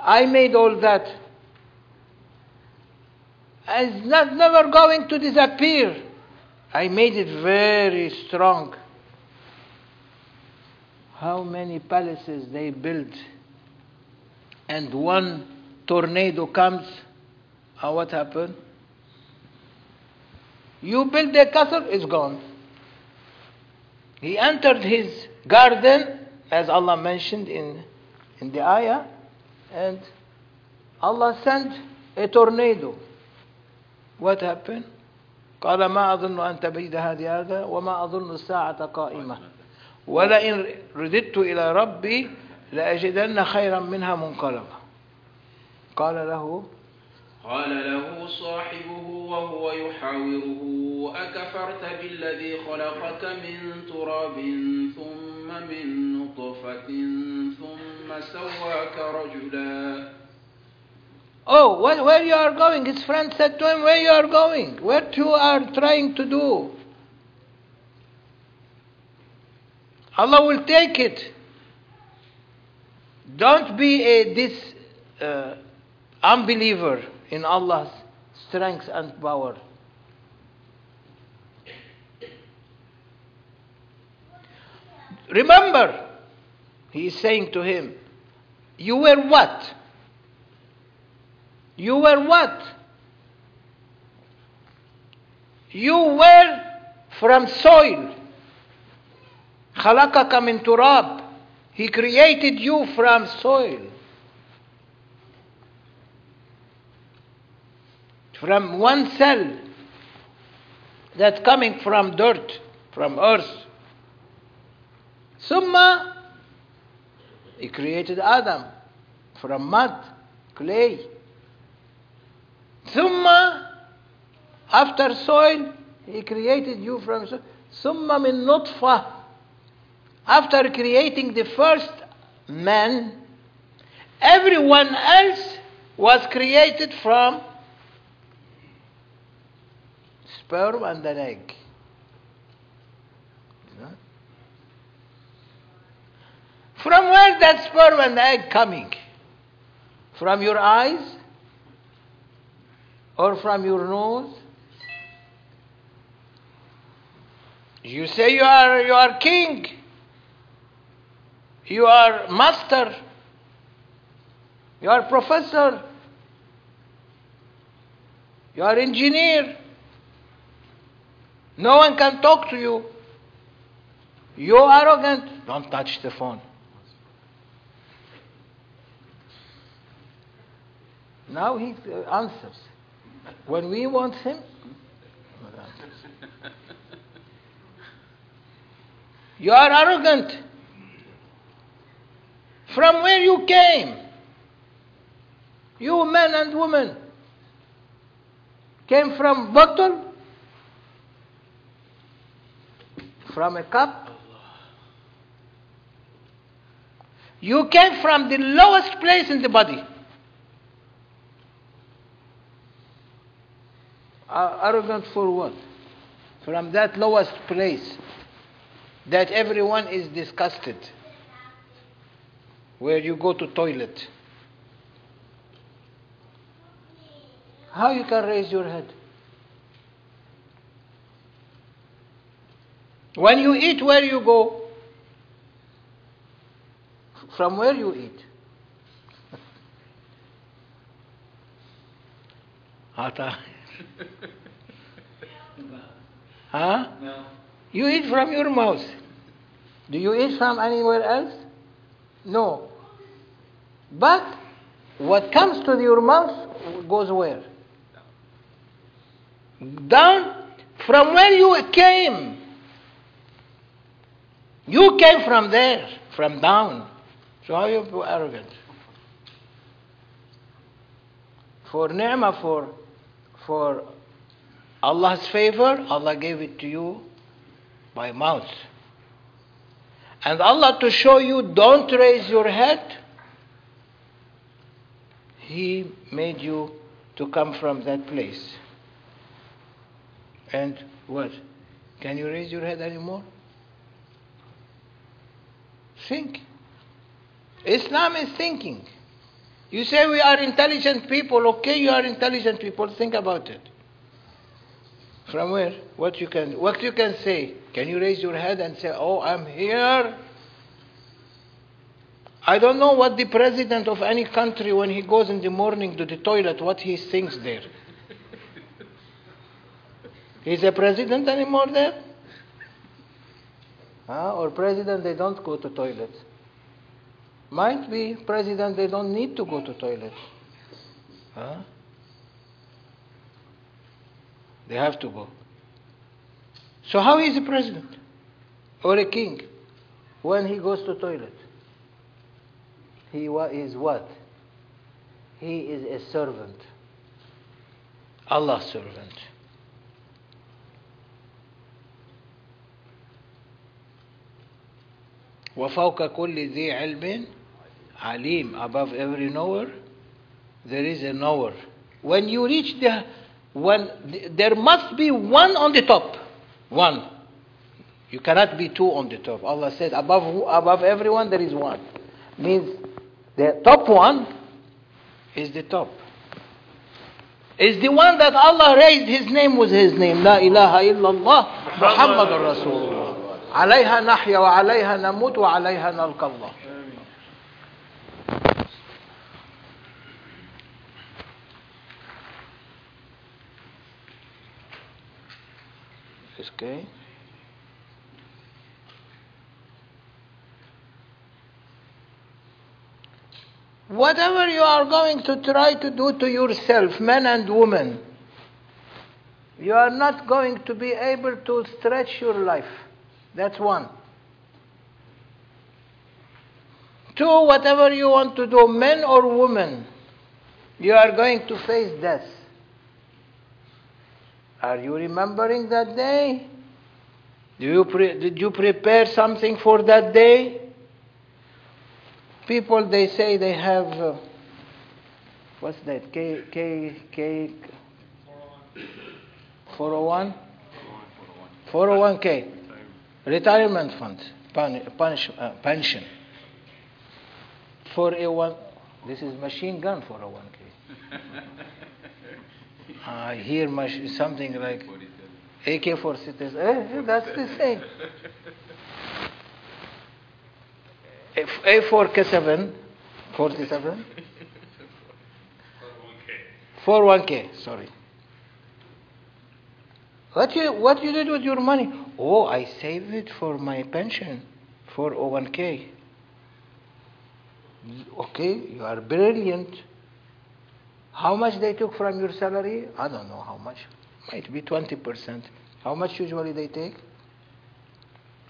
I 0.00 0.26
made 0.26 0.54
all 0.54 0.80
that. 0.80 1.06
It's 3.67 4.05
not 4.05 4.33
never 4.33 4.69
going 4.69 5.07
to 5.09 5.19
disappear. 5.19 6.03
I 6.73 6.87
made 6.87 7.15
it 7.15 7.41
very 7.41 8.09
strong. 8.27 8.75
How 11.15 11.43
many 11.43 11.79
palaces 11.79 12.47
they 12.51 12.69
built, 12.69 13.13
and 14.69 14.93
one 14.93 15.47
tornado 15.87 16.45
comes, 16.45 16.85
and 17.81 17.95
what 17.95 18.11
happened? 18.11 18.55
You 20.81 21.05
build 21.05 21.35
a 21.35 21.47
castle, 21.47 21.85
it's 21.89 22.05
gone. 22.05 22.39
He 24.21 24.37
entered 24.37 24.83
his 24.83 25.27
garden, 25.47 26.19
as 26.51 26.69
Allah 26.69 26.97
mentioned 26.97 27.47
in, 27.47 27.83
in 28.39 28.51
the 28.51 28.61
ayah, 28.61 29.05
and 29.73 29.99
Allah 31.01 31.39
sent 31.43 31.73
a 32.15 32.27
tornado. 32.27 32.95
What 34.19 34.41
happened? 34.41 34.83
قال 35.61 35.85
ما 35.85 36.13
أظن 36.13 36.39
أن 36.39 36.59
تبيد 36.59 36.95
هذه 36.95 37.39
هذا 37.39 37.63
وما 37.63 38.03
أظن 38.03 38.31
الساعة 38.31 38.85
قائمة. 38.85 39.37
ولئن 40.07 40.65
رددت 40.95 41.37
إلى 41.37 41.71
ربي 41.71 42.29
لأجدن 42.73 43.43
خيرا 43.43 43.79
منها 43.79 44.15
منقلبا. 44.15 44.77
قال 45.95 46.15
له 46.15 46.63
قال 47.43 47.69
له 47.69 48.27
صاحبه 48.27 49.07
وهو 49.07 49.71
يحاوره 49.71 50.61
أكفرت 51.15 51.83
بالذي 52.01 52.57
خلقك 52.57 53.23
من 53.25 53.85
تراب 53.87 54.35
ثم 54.95 55.47
من 55.69 55.85
نطفة 56.19 56.87
ثم 57.59 58.09
سواك 58.33 58.97
رجلا. 59.15 60.09
Oh, 61.49 61.81
where, 61.81 62.03
where 62.03 62.23
you 62.23 62.33
are 62.33 62.53
going? 62.53 62.85
His 62.85 63.01
friend 63.05 63.33
said 63.37 63.57
to 63.57 63.71
him, 63.73 63.81
Where 63.83 63.97
you 63.97 64.09
are 64.09 64.27
going? 64.27 64.83
What 64.83 65.15
you 65.15 65.29
are 65.29 65.71
trying 65.71 66.13
to 66.15 66.25
do? 66.25 66.71
Allah 70.17 70.45
will 70.45 70.65
take 70.65 70.99
it. 70.99 71.31
Don't 73.35 73.77
be 73.77 74.03
a 74.03 74.33
this 74.33 74.73
uh, 75.21 75.55
unbeliever 76.21 77.03
in 77.29 77.45
Allah's 77.45 77.91
strength 78.49 78.89
and 78.91 79.19
power. 79.21 79.57
Remember, 85.29 86.09
he 86.91 87.07
is 87.07 87.19
saying 87.19 87.51
to 87.53 87.61
him, 87.61 87.93
You 88.77 88.97
were 88.97 89.27
what? 89.27 89.73
You 91.76 91.96
were 91.96 92.26
what? 92.26 92.62
You 95.70 95.96
were 95.96 96.64
from 97.18 97.46
soil. 97.46 98.14
خلقك 99.76 100.34
من 100.34 100.62
تراب. 100.62 101.20
He 101.72 101.88
created 101.88 102.60
you 102.60 102.86
from 102.94 103.26
soil. 103.26 103.80
From 108.38 108.78
one 108.78 109.10
cell 109.12 109.56
that 111.16 111.44
coming 111.44 111.78
from 111.80 112.16
dirt, 112.16 112.60
from 112.92 113.18
earth. 113.18 113.66
ثم 115.48 116.12
he 117.58 117.68
created 117.68 118.18
Adam 118.18 118.64
from 119.40 119.70
mud, 119.70 120.04
clay. 120.56 120.98
Thumma, 122.87 123.69
after 124.71 125.15
soil, 125.15 125.73
he 126.05 126.21
created 126.21 126.79
you 126.79 126.99
from 127.01 127.27
soil. 127.27 127.41
Thumma 127.83 128.21
min 128.21 128.45
nutfa. 128.45 129.05
After 130.25 130.69
creating 130.69 131.33
the 131.33 131.45
first 131.45 131.91
man, 132.47 133.13
everyone 134.21 134.93
else 134.93 135.57
was 135.95 136.25
created 136.31 136.93
from 137.01 137.41
sperm 140.39 140.83
and 140.83 141.05
an 141.05 141.17
egg. 141.17 141.53
From 146.83 147.05
where 147.05 147.39
that 147.39 147.65
sperm 147.65 147.99
and 147.99 148.17
egg 148.19 148.49
coming? 148.49 148.93
From 150.19 150.41
your 150.41 150.57
eyes? 150.57 151.16
Or 153.17 153.35
from 153.37 153.65
your 153.65 153.85
nose? 153.85 154.35
You 157.83 158.05
say 158.07 158.35
you 158.35 158.43
are 158.43 158.81
you 158.81 158.93
are 158.93 159.17
king. 159.17 159.65
You 161.65 161.85
are 161.85 162.29
master. 162.29 162.95
You 164.81 164.89
are 164.89 165.03
professor. 165.03 165.83
You 168.55 168.63
are 168.63 168.77
engineer. 168.77 169.57
No 171.57 171.77
one 171.77 171.97
can 171.97 172.21
talk 172.21 172.49
to 172.49 172.57
you. 172.57 172.85
You 174.35 174.57
are 174.57 174.81
arrogant. 174.85 175.45
Don't 175.47 175.69
touch 175.71 176.01
the 176.03 176.11
phone. 176.11 176.41
Now 181.29 181.57
he 181.57 181.75
answers. 182.11 182.57
When 183.45 183.69
we 183.69 183.87
want 183.87 184.15
him, 184.15 184.39
you 189.39 189.51
are 189.51 189.71
arrogant. 189.71 190.37
From 192.75 193.01
where 193.01 193.19
you 193.19 193.45
came, 193.47 193.95
you 195.79 196.05
men 196.11 196.33
and 196.35 196.59
women, 196.59 196.97
came 198.87 199.15
from 199.15 199.53
bottle, 199.53 200.13
from 203.33 203.57
a 203.57 203.63
cup. 203.63 204.09
You 207.39 207.67
came 207.69 208.01
from 208.01 208.29
the 208.29 208.37
lowest 208.37 208.99
place 208.99 209.29
in 209.29 209.41
the 209.41 209.49
body. 209.49 209.77
Uh, 209.77 209.95
arrogant 214.29 215.05
for 215.13 215.29
what? 215.33 215.53
From 216.43 216.71
that 216.71 216.97
lowest 216.97 217.33
place 217.47 217.97
that 219.07 219.31
everyone 219.31 219.87
is 219.87 220.07
disgusted. 220.09 220.77
Where 222.79 222.99
you 222.99 223.15
go 223.15 223.33
to 223.33 223.47
toilet. 223.47 224.07
How 227.71 227.91
you 227.91 228.03
can 228.05 228.25
raise 228.25 228.51
your 228.51 228.63
head? 228.63 228.91
When 233.15 233.39
you 233.39 233.55
eat, 233.55 233.83
where 233.83 234.03
you 234.03 234.21
go? 234.21 234.61
From 237.35 237.57
where 237.57 237.73
you 237.73 237.93
eat? 237.95 238.25
Hata. 242.93 243.37
Huh? 246.51 246.87
No. 247.01 247.25
You 247.71 247.87
eat 247.87 248.09
from 248.09 248.31
your 248.31 248.49
mouth. 248.49 248.81
Do 249.91 249.97
you 249.97 250.13
eat 250.13 250.37
from 250.37 250.59
anywhere 250.59 251.03
else? 251.03 251.33
No. 252.25 252.69
But 253.91 254.23
what 254.97 255.31
comes 255.31 255.63
to 255.65 255.79
your 255.79 256.01
mouth 256.01 256.87
goes 256.87 257.11
where? 257.11 257.43
Down 259.87 260.47
from 260.85 261.13
where 261.13 261.31
you 261.31 261.55
came. 261.71 262.37
You 264.65 264.97
came 264.99 265.23
from 265.25 265.49
there, 265.49 265.87
from 266.15 266.41
down. 266.41 266.89
So 267.45 267.55
how 267.55 267.67
you 267.67 268.03
arrogant? 268.03 268.49
For 271.71 271.89
ni'mah, 271.89 272.39
for, 272.41 272.69
for 273.47 273.81
Allah's 274.83 275.25
favor, 275.29 275.83
Allah 275.89 276.15
gave 276.15 276.41
it 276.41 276.59
to 276.59 276.67
you 276.67 277.01
by 277.95 278.11
mouth. 278.11 278.47
And 280.23 280.41
Allah 280.41 280.77
to 280.81 280.91
show 280.91 281.17
you 281.17 281.41
don't 281.41 281.91
raise 281.91 282.29
your 282.29 282.47
head, 282.47 282.81
He 285.39 285.91
made 286.11 286.41
you 286.41 286.71
to 287.15 287.27
come 287.29 287.53
from 287.55 287.83
that 287.85 288.05
place. 288.07 288.53
And 290.51 290.77
what? 291.07 291.31
Can 292.01 292.17
you 292.17 292.27
raise 292.27 292.51
your 292.51 292.61
head 292.61 292.81
anymore? 292.81 293.23
Think. 296.07 296.41
Islam 297.65 298.15
is 298.17 298.29
thinking. 298.37 298.85
You 299.69 299.83
say 299.83 300.07
we 300.07 300.21
are 300.21 300.39
intelligent 300.39 301.09
people, 301.09 301.45
okay, 301.47 301.77
you 301.77 301.89
are 301.89 302.05
intelligent 302.05 302.59
people, 302.59 302.87
think 302.95 303.13
about 303.13 303.49
it. 303.49 303.61
From 305.31 305.51
where? 305.51 305.73
What 305.97 306.21
you 306.21 306.27
can 306.27 306.57
what 306.57 306.81
you 306.81 306.93
can 306.93 307.15
say? 307.17 307.55
Can 307.73 307.89
you 307.89 307.99
raise 307.99 308.19
your 308.21 308.37
head 308.37 308.61
and 308.61 308.77
say, 308.77 308.91
"Oh, 308.95 309.19
I'm 309.19 309.45
here"? 309.45 310.17
I 312.45 312.59
don't 312.59 312.79
know 312.79 312.93
what 312.93 313.17
the 313.17 313.25
president 313.25 313.89
of 313.89 314.01
any 314.01 314.23
country 314.23 314.71
when 314.71 314.89
he 314.89 315.01
goes 315.01 315.29
in 315.29 315.41
the 315.41 315.49
morning 315.49 315.97
to 315.97 316.05
the 316.05 316.15
toilet 316.15 316.61
what 316.61 316.79
he 316.79 316.95
thinks 316.95 317.35
there. 317.39 317.63
He's 320.45 320.63
a 320.63 320.71
president 320.71 321.27
anymore 321.27 321.67
there? 321.67 322.01
Huh? 324.07 324.33
Or 324.33 324.49
president 324.49 325.03
they 325.03 325.13
don't 325.13 325.43
go 325.43 325.57
to 325.57 325.69
toilet 325.69 326.15
Might 327.50 327.90
be 327.90 328.16
president 328.26 328.76
they 328.76 328.86
don't 328.86 329.12
need 329.12 329.36
to 329.36 329.44
go 329.44 329.62
to 329.64 329.74
toilet. 329.74 330.12
Huh? 331.34 331.62
They 334.68 334.76
have 334.76 334.98
to 335.00 335.08
go. 335.10 335.28
So 336.88 337.00
how 337.00 337.18
is 337.18 337.36
a 337.36 337.42
president 337.42 337.96
or 338.82 338.96
a 338.96 339.04
king 339.04 339.42
when 340.22 340.46
he 340.46 340.58
goes 340.58 340.82
to 340.86 340.94
toilet? 340.94 341.34
He 343.12 343.28
wa- 343.28 343.44
is 343.46 343.76
what? 343.76 344.08
He 345.38 345.60
is 345.60 345.84
a 345.84 346.10
servant. 346.10 346.56
Allah's 348.28 348.64
servant. 348.72 349.12
وفوق 355.56 356.06
كل 356.06 356.34
ذي 356.48 356.72
علم 356.72 357.26
عليم 358.02 358.54
above 358.64 358.92
every 358.94 359.30
knower 359.30 359.66
there 360.66 360.84
is 360.84 361.02
a 361.02 361.12
knower 361.12 361.52
when 362.02 362.28
you 362.28 362.46
reach 362.46 362.78
the 362.80 363.04
when 363.54 363.88
there 364.36 364.54
must 364.54 364.96
be 364.96 365.10
one 365.10 365.56
on 365.56 365.72
the 365.72 365.82
top 365.82 366.16
one 366.70 367.08
You 368.12 368.20
cannot 368.20 368.58
be 368.58 368.68
two 368.68 368.90
on 368.92 369.08
the 369.08 369.16
top. 369.16 369.42
Allah 369.42 369.70
said, 369.70 369.94
above, 369.94 370.22
who- 370.34 370.44
above 370.44 370.82
everyone 370.84 371.30
there 371.30 371.40
is 371.40 371.54
one. 371.54 371.80
Means 372.36 372.68
the 373.40 373.58
top 373.64 373.88
one 373.88 374.26
is 375.34 375.48
the 375.56 375.62
top. 375.62 375.88
Is 377.58 377.80
the 377.80 377.88
one 377.88 378.18
that 378.18 378.34
Allah 378.34 378.76
raised 378.76 379.08
his 379.08 379.32
name 379.32 379.56
with 379.56 379.70
his 379.70 379.94
name. 379.94 380.22
La 380.22 380.36
ilaha 380.36 380.78
illallah 380.84 381.40
Muhammad 381.80 382.28
Rasulullah. 382.28 383.08
عليها 383.52 384.00
نحيا 384.00 384.38
وعليها 384.38 384.96
نموت 384.96 385.38
وعليها 385.38 385.90
نلقى 385.92 386.26
الله. 386.26 386.50
Okay. 396.39 396.85
Whatever 403.87 404.47
you 404.49 404.61
are 404.61 404.85
going 404.85 405.23
to 405.23 405.41
try 405.41 405.73
to 405.75 405.89
do 405.89 406.17
to 406.19 406.29
yourself, 406.29 406.99
men 406.99 407.25
and 407.25 407.49
women, 407.49 407.99
you 409.59 409.73
are 409.73 409.89
not 409.89 410.27
going 410.27 410.61
to 410.65 410.75
be 410.75 410.91
able 410.91 411.37
to 411.37 411.65
stretch 411.79 412.21
your 412.21 412.35
life. 412.35 412.69
That's 413.33 413.57
one. 413.57 413.87
Two, 417.15 417.45
whatever 417.45 417.91
you 417.91 418.09
want 418.09 418.35
to 418.35 418.45
do, 418.45 418.67
men 418.67 419.03
or 419.03 419.35
women, 419.35 419.87
you 420.79 420.93
are 420.93 421.11
going 421.13 421.47
to 421.47 421.57
face 421.65 421.99
death. 421.99 422.25
Are 424.61 424.77
you 424.77 424.95
remembering 424.95 425.69
that 425.69 425.95
day? 425.95 426.47
Do 427.59 427.65
you 427.65 427.85
pre- 427.85 428.19
did 428.19 428.39
you 428.39 428.51
prepare 428.51 429.05
something 429.05 429.57
for 429.57 429.83
that 429.83 430.13
day? 430.13 430.61
People 432.47 432.87
they 432.87 433.07
say 433.07 433.37
they 433.37 433.53
have 433.53 433.87
uh, 433.87 434.15
what's 435.59 435.79
that? 435.85 436.11
K 436.11 436.43
K 436.51 436.95
K 437.11 437.53
401 439.77 440.33
401k 441.71 442.51
retirement 443.25 443.91
fund 443.99 444.19
uh, 444.55 445.51
pension 445.61 446.03
401 447.93 448.55
this 449.07 449.21
is 449.21 449.39
machine 449.39 449.79
gun 449.79 450.01
401k 450.01 451.43
I 453.07 453.35
hear 453.35 453.69
mach- 453.69 454.09
something 454.17 454.53
like 454.55 454.83
AK 455.65 455.97
for 456.01 456.17
citizens. 456.17 456.55
Eh, 456.57 457.01
that's 457.05 457.25
the 457.35 457.47
same. 457.57 457.81
F- 461.37 461.61
A 461.65 461.81
for 461.89 462.07
K7, 462.09 462.73
47. 463.35 464.05
401k, 466.85 467.55
sorry. 467.63 467.87
What 470.33 470.55
you, 470.55 470.73
what 470.73 471.01
you 471.03 471.11
did 471.13 471.29
with 471.29 471.43
your 471.43 471.59
money? 471.59 471.91
Oh, 472.17 472.45
I 472.45 472.65
saved 472.65 473.13
it 473.13 473.29
for 473.39 473.57
my 473.57 473.83
pension, 473.83 474.41
for 474.95 475.11
01k. 475.11 475.87
Okay, 478.19 478.53
you 478.73 478.83
are 478.83 478.99
brilliant. 478.99 479.69
How 481.17 481.35
much 481.35 481.59
they 481.59 481.73
took 481.73 481.95
from 481.95 482.19
your 482.19 482.31
salary? 482.31 482.89
I 482.95 483.07
don't 483.07 483.27
know 483.27 483.41
how 483.41 483.57
much. 483.57 483.77
Might 484.31 484.53
be 484.53 484.61
20%. 484.61 485.41
How 485.83 485.95
much 485.95 486.19
usually 486.19 486.51
they 486.51 486.67
take? 486.67 486.93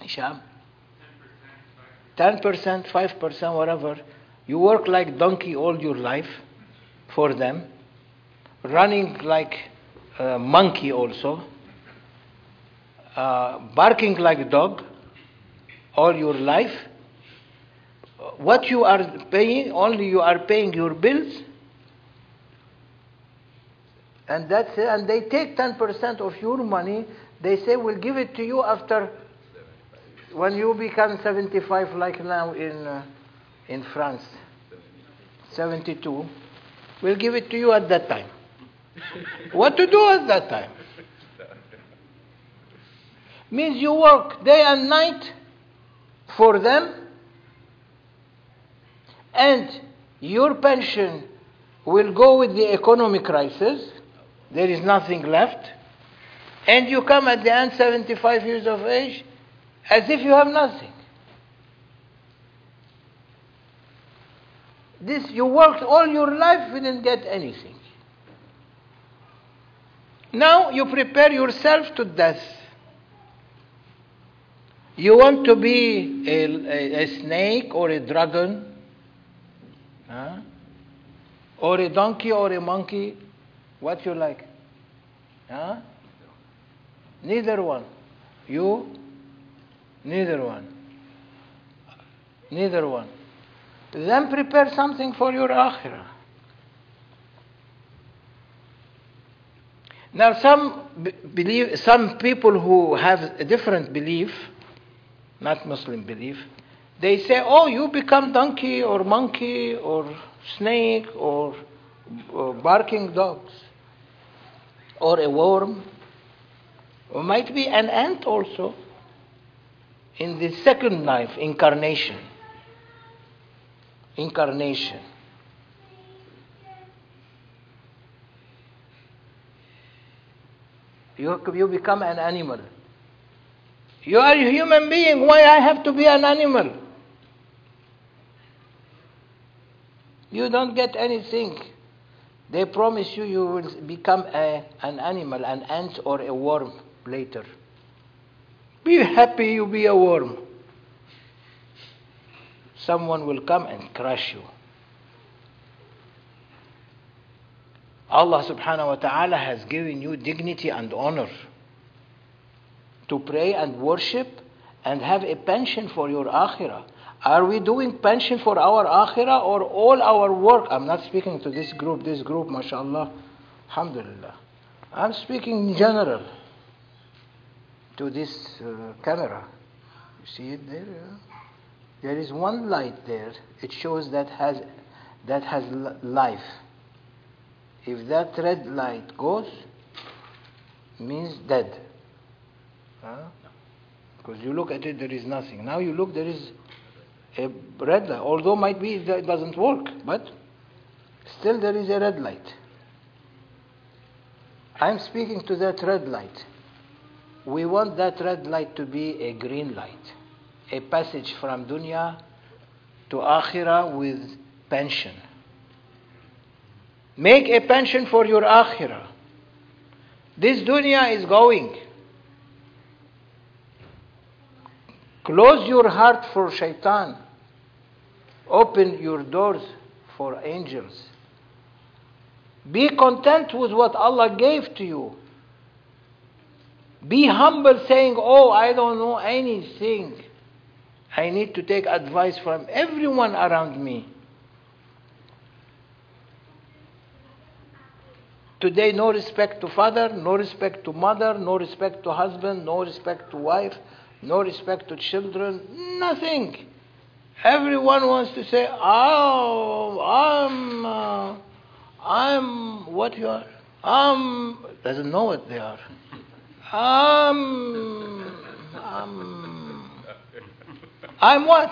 Hisham? 0.02 0.42
10%, 2.18 2.92
5%, 2.92 3.56
whatever. 3.56 3.96
You 4.48 4.60
work 4.60 4.86
like 4.90 5.18
donkey 5.18 5.56
all 5.56 5.80
your 5.80 5.96
life 5.96 6.28
for 7.16 7.34
them, 7.34 7.64
running 8.64 9.18
like 9.20 9.54
a 10.20 10.38
monkey 10.38 10.92
also, 10.92 11.44
uh, 13.16 13.60
barking 13.76 14.18
like 14.18 14.40
a 14.40 14.50
dog 14.50 14.84
all 15.96 16.14
your 16.14 16.34
life. 16.34 16.76
What 18.36 18.66
you 18.66 18.84
are 18.84 19.26
paying, 19.32 19.72
only 19.72 20.10
you 20.10 20.20
are 20.20 20.40
paying 20.40 20.74
your 20.74 20.94
bills, 20.94 21.44
and 24.28 24.50
that's 24.50 24.78
it. 24.78 24.88
And 24.88 25.08
they 25.08 25.22
take 25.22 25.58
10% 25.58 26.20
of 26.20 26.36
your 26.42 26.58
money. 26.58 27.06
They 27.42 27.64
say, 27.66 27.76
we'll 27.76 27.98
give 28.00 28.18
it 28.18 28.36
to 28.36 28.44
you 28.44 28.64
after 28.64 29.10
when 30.34 30.56
you 30.56 30.74
become 30.74 31.20
75, 31.24 31.96
like 31.96 32.24
now 32.24 32.54
in, 32.54 32.86
uh, 32.86 33.06
in 33.68 33.84
France. 33.94 34.24
72. 35.52 36.26
We'll 37.02 37.16
give 37.16 37.36
it 37.36 37.50
to 37.50 37.58
you 37.58 37.72
at 37.74 37.88
that 37.90 38.10
time. 38.10 38.30
what 39.54 39.78
to 39.78 39.88
do 39.88 40.10
at 40.10 40.28
that 40.28 40.50
time? 40.50 40.72
Means 43.50 43.78
you 43.78 43.94
work 43.94 44.44
day 44.44 44.62
and 44.62 44.90
night 44.90 45.34
for 46.36 46.60
them, 46.60 46.94
and 49.34 49.70
your 50.20 50.56
pension 50.56 51.24
will 51.86 52.14
go 52.14 52.38
with 52.40 52.54
the 52.56 52.74
economic 52.74 53.24
crisis. 53.24 53.90
There 54.52 54.70
is 54.70 54.82
nothing 54.82 55.24
left. 55.24 55.72
And 56.68 56.90
you 56.90 57.02
come 57.04 57.28
at 57.28 57.44
the 57.44 57.54
end, 57.54 57.74
75 57.78 58.46
years 58.46 58.68
of 58.68 58.82
age, 58.86 59.24
as 59.90 60.10
if 60.10 60.20
you 60.22 60.32
have 60.32 60.48
nothing. 60.48 60.92
This, 65.00 65.30
you 65.30 65.46
worked 65.46 65.84
all 65.84 66.08
your 66.08 66.36
life, 66.36 66.74
you 66.74 66.82
didn't 66.82 67.04
get 67.04 67.26
anything. 67.26 67.76
Now 70.34 70.72
you 70.72 70.86
prepare 70.86 71.32
yourself 71.32 71.96
to 71.96 72.06
death. 72.06 72.42
You 74.96 75.18
want 75.18 75.46
to 75.46 75.56
be 75.56 76.28
a, 76.28 76.46
a, 76.46 77.04
a 77.04 77.08
snake 77.20 77.74
or 77.74 77.90
a 77.90 78.00
dragon? 78.00 78.76
Huh? 80.10 80.38
Or 81.60 81.80
a 81.80 81.90
donkey 81.90 82.32
or 82.32 82.52
a 82.52 82.60
monkey? 82.60 83.16
What 83.80 84.06
you 84.06 84.14
like? 84.14 84.48
Huh? 85.50 85.78
Neither 87.24 87.62
one. 87.62 87.86
You? 88.48 88.88
Neither 90.04 90.44
one. 90.44 90.68
Neither 92.50 92.88
one. 92.88 93.10
Then 93.92 94.30
prepare 94.30 94.74
something 94.74 95.14
for 95.14 95.32
your 95.32 95.50
akhirah. 95.50 96.06
Now, 100.14 100.40
some 100.40 100.88
believe, 101.34 101.80
some 101.80 102.18
people 102.18 102.60
who 102.60 102.96
have 102.96 103.20
a 103.40 103.44
different 103.44 103.94
belief, 103.94 104.32
not 105.40 105.68
Muslim 105.68 106.04
belief, 106.04 106.38
they 107.00 107.20
say, 107.20 107.42
"Oh, 107.46 107.68
you 107.68 107.90
become 107.90 108.32
donkey 108.32 108.82
or 108.82 109.04
monkey 109.04 109.76
or 109.76 110.10
snake 110.58 111.08
or, 111.16 111.56
or 112.34 112.54
barking 112.56 113.14
dogs 113.14 113.52
or 115.00 115.20
a 115.20 115.30
worm, 115.30 115.84
or 117.12 117.24
might 117.24 117.54
be 117.54 117.68
an 117.68 117.90
ant 117.90 118.26
also." 118.26 118.74
In 120.20 120.40
the 120.40 120.52
second 120.64 121.06
life, 121.06 121.38
incarnation. 121.38 122.18
Incarnation. 124.16 125.00
You, 131.18 131.42
you 131.54 131.68
become 131.68 132.02
an 132.04 132.20
animal. 132.20 132.60
You 134.04 134.20
are 134.20 134.34
a 134.34 134.52
human 134.52 134.90
being. 134.90 135.28
Why 135.28 135.44
I 135.44 135.60
have 135.60 135.84
to 135.84 135.92
be 135.92 136.06
an 136.08 136.24
animal? 136.24 136.72
You 140.32 140.50
don't 140.50 140.76
get 140.76 140.96
anything. 140.96 141.60
They 142.50 142.66
promise 142.66 143.16
you 143.18 143.24
you 143.24 143.46
will 143.46 143.82
become 143.82 144.22
a, 144.34 144.64
an 144.82 145.00
animal, 145.00 145.46
an 145.46 145.64
ant 145.64 146.00
or 146.06 146.22
a 146.22 146.34
worm 146.34 146.72
later. 147.06 147.44
Be 148.84 148.98
happy 148.98 149.54
you 149.54 149.66
be 149.68 149.86
a 149.86 149.96
worm. 149.96 150.38
Someone 152.78 153.28
will 153.28 153.42
come 153.42 153.66
and 153.66 153.94
crush 153.94 154.34
you. 154.34 154.42
Allah 158.10 158.44
subhanahu 158.44 158.88
wa 158.88 158.96
ta'ala 158.96 159.36
has 159.36 159.66
given 159.66 160.02
you 160.02 160.16
dignity 160.16 160.70
and 160.70 160.94
honor 160.94 161.28
to 163.10 163.20
pray 163.20 163.54
and 163.54 163.82
worship 163.82 164.28
and 164.86 165.02
have 165.02 165.24
a 165.24 165.36
pension 165.36 165.90
for 165.90 166.10
your 166.10 166.26
akhirah. 166.26 166.86
Are 167.24 167.46
we 167.46 167.60
doing 167.60 167.98
pension 167.98 168.40
for 168.44 168.58
our 168.60 168.86
akhirah 168.86 169.44
or 169.44 169.64
all 169.64 170.02
our 170.02 170.32
work? 170.34 170.68
I'm 170.70 170.86
not 170.86 171.04
speaking 171.06 171.40
to 171.42 171.50
this 171.50 171.74
group, 171.74 172.04
this 172.04 172.22
group, 172.22 172.48
mashallah, 172.48 173.12
alhamdulillah. 173.70 174.36
I'm 174.94 175.14
speaking 175.14 175.70
in 175.70 175.76
general. 175.76 176.24
to 177.98 178.10
this 178.10 178.62
uh, 178.62 178.94
camera. 179.04 179.46
You 180.22 180.28
see 180.36 180.50
it 180.54 180.70
there? 180.70 180.86
yeah? 180.86 181.18
There 182.02 182.18
is 182.18 182.32
one 182.32 182.70
light 182.70 183.06
there. 183.08 183.34
It 183.62 183.74
shows 183.74 184.12
that 184.12 184.30
has 184.30 184.58
that 185.28 185.44
has 185.44 185.64
life. 186.04 186.44
If 187.86 188.08
that 188.08 188.38
red 188.38 188.68
light 188.68 189.18
goes, 189.18 189.50
means 191.00 191.38
dead. 191.48 191.82
Because 194.18 194.42
you 194.42 194.54
look 194.54 194.72
at 194.72 194.86
it, 194.86 195.00
there 195.00 195.12
is 195.12 195.26
nothing. 195.26 195.66
Now 195.66 195.80
you 195.80 195.94
look, 195.94 196.14
there 196.14 196.28
is 196.28 196.52
a 197.38 197.50
red 197.80 198.10
light. 198.10 198.20
Although 198.20 198.56
might 198.56 198.82
be 198.82 198.96
it 198.96 199.26
doesn't 199.26 199.58
work, 199.58 199.88
but 200.06 200.30
still 201.40 201.60
there 201.60 201.76
is 201.76 201.90
a 201.90 202.00
red 202.00 202.20
light. 202.20 202.54
I'm 204.80 205.00
speaking 205.00 205.42
to 205.42 205.56
that 205.58 205.82
red 205.82 206.08
light. 206.08 206.46
We 207.46 207.66
want 207.66 207.98
that 207.98 208.20
red 208.20 208.46
light 208.46 208.76
to 208.76 208.86
be 208.86 209.22
a 209.22 209.34
green 209.34 209.74
light, 209.74 210.14
a 210.72 210.80
passage 210.82 211.34
from 211.40 211.66
dunya 211.66 212.22
to 213.10 213.18
akhirah 213.18 213.96
with 213.98 214.38
pension. 214.70 215.16
Make 217.16 217.48
a 217.48 217.62
pension 217.62 218.06
for 218.08 218.26
your 218.26 218.44
akhirah. 218.44 219.08
This 220.38 220.62
dunya 220.62 221.16
is 221.16 221.26
going. 221.26 221.76
Close 225.24 225.68
your 225.68 225.90
heart 225.90 226.26
for 226.34 226.52
shaitan. 226.52 227.18
Open 228.50 229.02
your 229.02 229.24
doors 229.24 229.62
for 230.18 230.40
angels. 230.44 231.04
Be 232.72 232.90
content 232.90 233.54
with 233.54 233.72
what 233.72 233.96
Allah 233.96 234.36
gave 234.38 234.76
to 234.76 234.84
you. 234.84 235.16
Be 237.08 237.28
humble, 237.28 237.80
saying, 237.88 238.16
Oh, 238.18 238.52
I 238.52 238.74
don't 238.74 238.98
know 238.98 239.18
anything. 239.18 240.24
I 241.16 241.30
need 241.30 241.56
to 241.56 241.64
take 241.64 241.86
advice 241.86 242.38
from 242.40 242.68
everyone 242.70 243.36
around 243.36 243.82
me. 243.84 244.08
Today, 248.60 248.92
no 248.92 249.12
respect 249.12 249.62
to 249.62 249.68
father, 249.70 250.10
no 250.10 250.36
respect 250.36 250.84
to 250.86 250.94
mother, 250.94 251.38
no 251.38 251.58
respect 251.58 252.04
to 252.04 252.12
husband, 252.12 252.66
no 252.66 252.84
respect 252.84 253.30
to 253.32 253.38
wife, 253.38 253.76
no 254.22 254.42
respect 254.42 254.88
to 254.90 254.96
children, 254.96 255.62
nothing. 256.00 256.68
Everyone 257.44 258.08
wants 258.08 258.34
to 258.34 258.44
say, 258.46 258.68
"Oh, 258.70 260.00
I'm, 260.02 260.86
uh, 260.86 261.38
I'm 262.04 262.92
what 262.94 263.18
you 263.18 263.28
are. 263.28 263.46
I'm 263.84 264.58
doesn't 264.84 265.12
know 265.12 265.26
what 265.26 265.48
they 265.50 265.60
are. 265.60 265.80
I'm, 266.72 268.24
I'm, 268.76 269.92
I'm 271.22 271.46
what? 271.48 271.72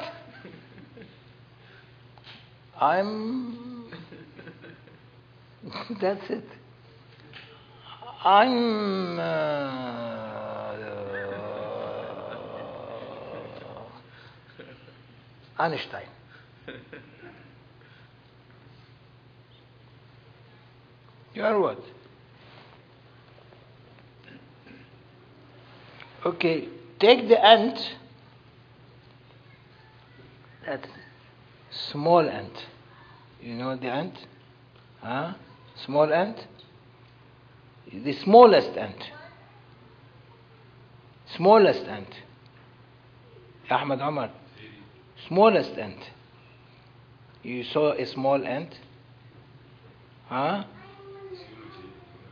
I'm. 2.79 3.91
That's 6.01 6.29
it. 6.29 6.45
I'm. 8.23 9.19
Uh, 9.19 10.24
Einstein. 15.57 16.07
You 21.33 21.43
are 21.43 21.59
what? 21.59 21.79
Okay, 26.25 26.69
take 26.99 27.27
the 27.27 27.45
ant, 27.45 27.77
that 30.65 30.87
small 31.91 32.27
ant. 32.27 32.65
You 33.41 33.53
know 33.53 33.75
the 33.75 33.89
ant? 33.89 34.17
Huh? 35.01 35.33
Small 35.85 36.11
ant? 36.11 36.47
The 37.93 38.13
smallest 38.13 38.75
ant. 38.77 39.11
Smallest 41.35 41.83
ant. 41.85 42.09
Ahmed 43.69 44.01
Omar. 44.01 44.31
Smallest 45.27 45.77
ant. 45.77 45.99
You 47.43 47.63
saw 47.63 47.93
a 47.93 48.05
small 48.05 48.43
ant? 48.45 48.77
Huh? 50.27 50.63